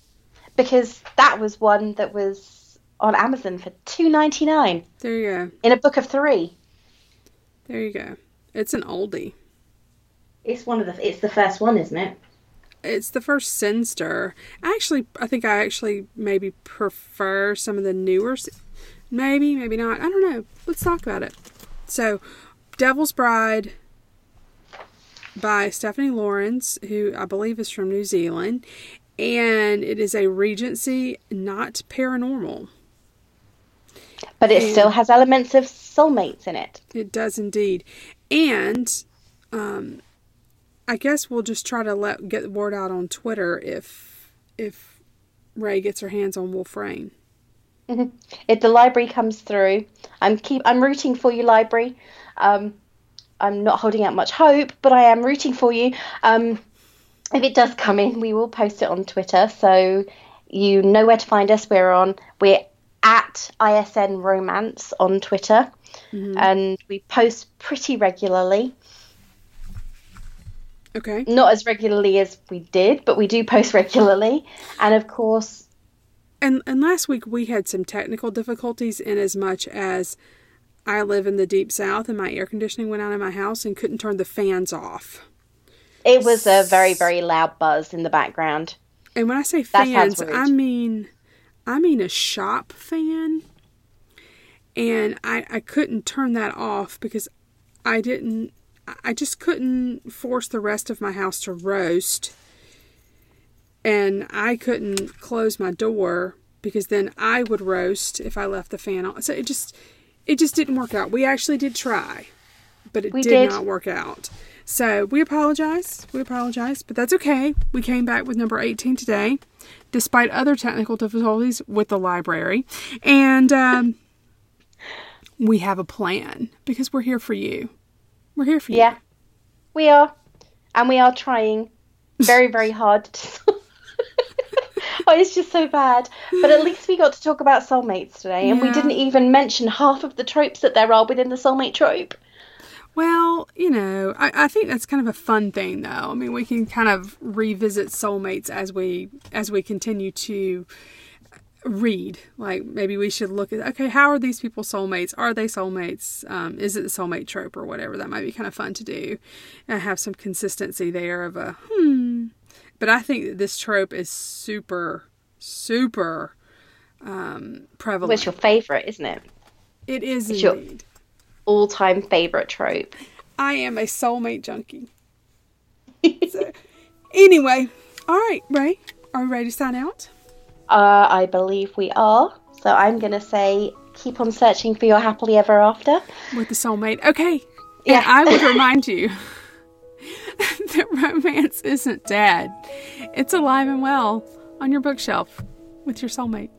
because 0.55 1.01
that 1.17 1.39
was 1.39 1.59
one 1.59 1.93
that 1.93 2.13
was 2.13 2.79
on 2.99 3.15
Amazon 3.15 3.57
for 3.57 3.71
two 3.85 4.09
ninety 4.09 4.45
nine. 4.45 4.85
There 4.99 5.13
you 5.13 5.29
go. 5.29 5.51
In 5.63 5.71
a 5.71 5.77
book 5.77 5.97
of 5.97 6.05
three. 6.05 6.55
There 7.67 7.79
you 7.79 7.93
go. 7.93 8.17
It's 8.53 8.73
an 8.73 8.83
oldie. 8.83 9.33
It's 10.43 10.65
one 10.65 10.79
of 10.79 10.87
the. 10.87 11.07
It's 11.07 11.19
the 11.19 11.29
first 11.29 11.61
one, 11.61 11.77
isn't 11.77 11.97
it? 11.97 12.17
It's 12.83 13.09
the 13.09 13.21
first 13.21 13.53
Cynster. 13.53 14.33
Actually, 14.63 15.05
I 15.19 15.27
think 15.27 15.45
I 15.45 15.63
actually 15.63 16.07
maybe 16.15 16.51
prefer 16.63 17.55
some 17.55 17.77
of 17.77 17.83
the 17.83 17.93
newer. 17.93 18.35
Maybe, 19.09 19.55
maybe 19.55 19.77
not. 19.77 19.99
I 19.99 20.09
don't 20.09 20.31
know. 20.31 20.45
Let's 20.65 20.83
talk 20.83 21.01
about 21.01 21.23
it. 21.23 21.33
So, 21.85 22.21
Devil's 22.77 23.11
Bride 23.11 23.73
by 25.35 25.69
Stephanie 25.69 26.09
Laurens, 26.09 26.79
who 26.87 27.13
I 27.17 27.25
believe 27.25 27.59
is 27.59 27.69
from 27.69 27.89
New 27.89 28.03
Zealand, 28.03 28.65
and 29.19 29.83
it 29.83 29.99
is 29.99 30.15
a 30.15 30.27
Regency, 30.27 31.17
not 31.29 31.83
paranormal. 31.89 32.69
But 34.39 34.51
it 34.51 34.63
and 34.63 34.71
still 34.71 34.89
has 34.89 35.09
elements 35.09 35.53
of 35.53 35.65
soulmates 35.65 36.47
in 36.47 36.55
it. 36.55 36.81
It 36.93 37.11
does 37.11 37.37
indeed. 37.37 37.83
And 38.31 39.03
um, 39.51 40.01
I 40.91 40.97
guess 40.97 41.29
we'll 41.29 41.41
just 41.41 41.65
try 41.65 41.83
to 41.83 41.95
let 41.95 42.27
get 42.27 42.43
the 42.43 42.49
word 42.49 42.73
out 42.73 42.91
on 42.91 43.07
Twitter 43.07 43.57
if 43.59 44.33
if 44.57 44.99
Ray 45.55 45.79
gets 45.79 46.01
her 46.01 46.09
hands 46.09 46.35
on 46.35 46.51
Wolf 46.51 46.75
Rain. 46.75 47.11
Mm-hmm. 47.87 48.13
If 48.49 48.59
the 48.59 48.67
library 48.67 49.07
comes 49.07 49.39
through, 49.39 49.85
I'm 50.21 50.37
keep 50.37 50.61
I'm 50.65 50.83
rooting 50.83 51.15
for 51.15 51.31
you, 51.31 51.43
library. 51.43 51.95
Um, 52.35 52.73
I'm 53.39 53.63
not 53.63 53.79
holding 53.79 54.03
out 54.03 54.13
much 54.13 54.31
hope, 54.31 54.73
but 54.81 54.91
I 54.91 55.03
am 55.03 55.25
rooting 55.25 55.53
for 55.53 55.71
you. 55.71 55.93
Um, 56.23 56.59
if 57.33 57.41
it 57.41 57.55
does 57.55 57.73
come 57.75 57.97
in, 57.97 58.19
we 58.19 58.33
will 58.33 58.49
post 58.49 58.81
it 58.81 58.89
on 58.89 59.05
Twitter, 59.05 59.47
so 59.47 60.03
you 60.49 60.81
know 60.81 61.05
where 61.05 61.15
to 61.15 61.25
find 61.25 61.49
us. 61.51 61.69
We're 61.69 61.93
on 61.93 62.15
we're 62.41 62.65
at 63.01 63.49
ISN 63.65 64.17
Romance 64.17 64.93
on 64.99 65.21
Twitter, 65.21 65.71
mm-hmm. 66.11 66.37
and 66.37 66.77
we 66.89 66.99
post 67.07 67.57
pretty 67.59 67.95
regularly. 67.95 68.75
Okay. 70.95 71.23
Not 71.27 71.53
as 71.53 71.65
regularly 71.65 72.19
as 72.19 72.37
we 72.49 72.59
did, 72.59 73.05
but 73.05 73.17
we 73.17 73.27
do 73.27 73.43
post 73.43 73.73
regularly, 73.73 74.45
and 74.79 74.93
of 74.93 75.07
course. 75.07 75.67
And 76.41 76.61
and 76.65 76.81
last 76.81 77.07
week 77.07 77.25
we 77.25 77.45
had 77.45 77.67
some 77.67 77.85
technical 77.85 78.31
difficulties 78.31 78.99
in 78.99 79.17
as 79.17 79.35
much 79.35 79.67
as 79.67 80.17
I 80.85 81.03
live 81.03 81.27
in 81.27 81.37
the 81.37 81.45
deep 81.45 81.71
south 81.71 82.09
and 82.09 82.17
my 82.17 82.31
air 82.31 82.45
conditioning 82.45 82.89
went 82.89 83.03
out 83.03 83.11
in 83.11 83.19
my 83.19 83.31
house 83.31 83.63
and 83.65 83.77
couldn't 83.77 83.99
turn 83.99 84.17
the 84.17 84.25
fans 84.25 84.73
off. 84.73 85.25
It 86.03 86.23
was 86.23 86.47
a 86.47 86.63
very 86.63 86.93
very 86.93 87.21
loud 87.21 87.59
buzz 87.59 87.93
in 87.93 88.03
the 88.03 88.09
background. 88.09 88.75
And 89.15 89.29
when 89.29 89.37
I 89.37 89.43
say 89.43 89.63
fans, 89.63 90.21
I 90.21 90.49
mean 90.49 91.07
I 91.67 91.79
mean 91.79 92.01
a 92.01 92.09
shop 92.09 92.73
fan. 92.73 93.43
And 94.75 95.19
I 95.23 95.45
I 95.49 95.59
couldn't 95.59 96.05
turn 96.05 96.33
that 96.33 96.57
off 96.57 96.99
because 96.99 97.29
I 97.85 98.01
didn't 98.01 98.51
I 99.03 99.13
just 99.13 99.39
couldn't 99.39 100.11
force 100.11 100.47
the 100.47 100.59
rest 100.59 100.89
of 100.89 101.01
my 101.01 101.11
house 101.11 101.39
to 101.41 101.53
roast. 101.53 102.33
And 103.83 104.27
I 104.29 104.57
couldn't 104.57 105.19
close 105.19 105.59
my 105.59 105.71
door 105.71 106.35
because 106.61 106.87
then 106.87 107.11
I 107.17 107.43
would 107.43 107.61
roast 107.61 108.19
if 108.19 108.37
I 108.37 108.45
left 108.45 108.71
the 108.71 108.77
fan 108.77 109.05
on. 109.05 109.21
So 109.21 109.33
it 109.33 109.45
just 109.45 109.75
it 110.25 110.37
just 110.37 110.55
didn't 110.55 110.75
work 110.75 110.93
out. 110.93 111.11
We 111.11 111.25
actually 111.25 111.57
did 111.57 111.75
try, 111.75 112.27
but 112.93 113.05
it 113.05 113.13
did, 113.13 113.23
did 113.23 113.49
not 113.49 113.65
work 113.65 113.87
out. 113.87 114.29
So 114.65 115.05
we 115.05 115.19
apologize. 115.19 116.05
We 116.13 116.21
apologize, 116.21 116.83
but 116.83 116.95
that's 116.95 117.11
okay. 117.13 117.55
We 117.71 117.81
came 117.81 118.05
back 118.05 118.25
with 118.25 118.37
number 118.37 118.59
18 118.59 118.95
today, 118.95 119.39
despite 119.91 120.29
other 120.29 120.55
technical 120.55 120.95
difficulties 120.95 121.61
with 121.67 121.89
the 121.89 121.97
library. 121.97 122.65
And 123.01 123.51
um, 123.51 123.95
we 125.39 125.57
have 125.57 125.79
a 125.79 125.83
plan 125.83 126.49
because 126.65 126.93
we're 126.93 127.01
here 127.01 127.19
for 127.19 127.33
you. 127.33 127.69
We're 128.35 128.45
here 128.45 128.59
for 128.59 128.71
you. 128.71 128.79
Yeah, 128.79 128.97
we 129.73 129.89
are. 129.89 130.13
And 130.73 130.87
we 130.87 130.99
are 130.99 131.13
trying 131.13 131.69
very, 132.19 132.47
very 132.47 132.71
hard 132.81 133.09
oh, 135.07 135.19
it's 135.19 135.35
just 135.35 135.51
so 135.51 135.67
bad. 135.67 136.09
But 136.41 136.51
at 136.51 136.63
least 136.63 136.87
we 136.87 136.97
got 136.97 137.13
to 137.13 137.21
talk 137.21 137.41
about 137.41 137.63
soulmates 137.63 138.21
today, 138.21 138.49
and 138.49 138.59
yeah. 138.59 138.67
we 138.67 138.71
didn't 138.71 138.91
even 138.91 139.31
mention 139.31 139.67
half 139.67 140.03
of 140.03 140.15
the 140.15 140.23
tropes 140.23 140.61
that 140.61 140.73
there 140.73 140.91
are 140.91 141.05
within 141.05 141.29
the 141.29 141.35
soulmate 141.35 141.73
trope. 141.73 142.15
Well, 142.93 143.47
you 143.55 143.69
know, 143.69 144.13
I, 144.17 144.31
I 144.33 144.47
think 144.47 144.67
that's 144.67 144.85
kind 144.85 145.01
of 145.01 145.07
a 145.07 145.17
fun 145.17 145.51
thing, 145.51 145.81
though. 145.81 145.89
I 145.89 146.13
mean, 146.13 146.33
we 146.33 146.45
can 146.45 146.65
kind 146.65 146.89
of 146.89 147.17
revisit 147.21 147.87
soulmates 147.87 148.49
as 148.49 148.73
we 148.73 149.09
as 149.31 149.51
we 149.51 149.61
continue 149.61 150.11
to 150.11 150.65
read. 151.65 152.19
Like 152.37 152.65
maybe 152.65 152.97
we 152.97 153.09
should 153.09 153.29
look 153.29 153.53
at 153.53 153.59
okay, 153.69 153.87
how 153.87 154.09
are 154.09 154.19
these 154.19 154.39
people 154.39 154.63
soulmates? 154.63 155.13
Are 155.17 155.33
they 155.33 155.45
soulmates? 155.45 156.29
Um, 156.29 156.59
is 156.59 156.75
it 156.75 156.83
the 156.83 156.89
soulmate 156.89 157.27
trope 157.27 157.55
or 157.55 157.65
whatever? 157.65 157.97
That 157.97 158.09
might 158.09 158.21
be 158.21 158.31
kind 158.31 158.47
of 158.47 158.53
fun 158.53 158.73
to 158.75 158.83
do, 158.83 159.17
and 159.67 159.81
have 159.81 159.99
some 159.99 160.13
consistency 160.13 160.91
there 160.91 161.23
of 161.23 161.35
a 161.35 161.57
hmm. 161.71 162.27
But 162.79 162.89
I 162.89 163.01
think 163.01 163.25
that 163.25 163.37
this 163.37 163.57
trope 163.57 163.93
is 163.93 164.09
super, 164.09 165.03
super 165.37 166.35
um, 167.01 167.67
prevalent. 167.77 168.09
What's 168.09 168.25
your 168.25 168.33
favorite, 168.33 168.85
isn't 168.87 169.05
it? 169.05 169.21
It 169.85 170.03
is 170.03 170.29
it's 170.31 170.43
indeed 170.43 170.83
all 171.45 171.67
time 171.67 172.01
favorite 172.01 172.49
trope. 172.49 172.95
I 173.37 173.53
am 173.53 173.77
a 173.77 173.83
soulmate 173.83 174.43
junkie. 174.43 174.87
so, 176.29 176.51
anyway, 177.13 177.67
all 178.07 178.15
right, 178.15 178.41
Ray, 178.49 178.79
are 179.13 179.23
we 179.23 179.29
ready 179.29 179.45
to 179.45 179.51
sign 179.51 179.75
out? 179.75 180.09
Uh, 180.71 181.07
I 181.09 181.25
believe 181.25 181.75
we 181.77 181.91
are. 181.91 182.33
So 182.61 182.73
I'm 182.73 182.97
going 182.99 183.11
to 183.11 183.21
say 183.21 183.73
keep 183.93 184.19
on 184.21 184.31
searching 184.31 184.73
for 184.75 184.85
your 184.85 184.99
happily 184.99 185.37
ever 185.37 185.59
after. 185.59 185.99
With 186.35 186.49
the 186.49 186.55
soulmate. 186.55 187.03
Okay. 187.03 187.41
Yeah. 187.85 187.97
And 187.97 188.05
I 188.05 188.31
would 188.31 188.41
remind 188.51 188.87
you 188.87 189.09
that 190.37 190.87
romance 190.91 191.61
isn't 191.61 192.05
dead, 192.05 192.51
it's 193.13 193.33
alive 193.33 193.67
and 193.67 193.81
well 193.81 194.23
on 194.59 194.71
your 194.71 194.81
bookshelf 194.81 195.43
with 195.85 196.01
your 196.01 196.09
soulmate. 196.09 196.49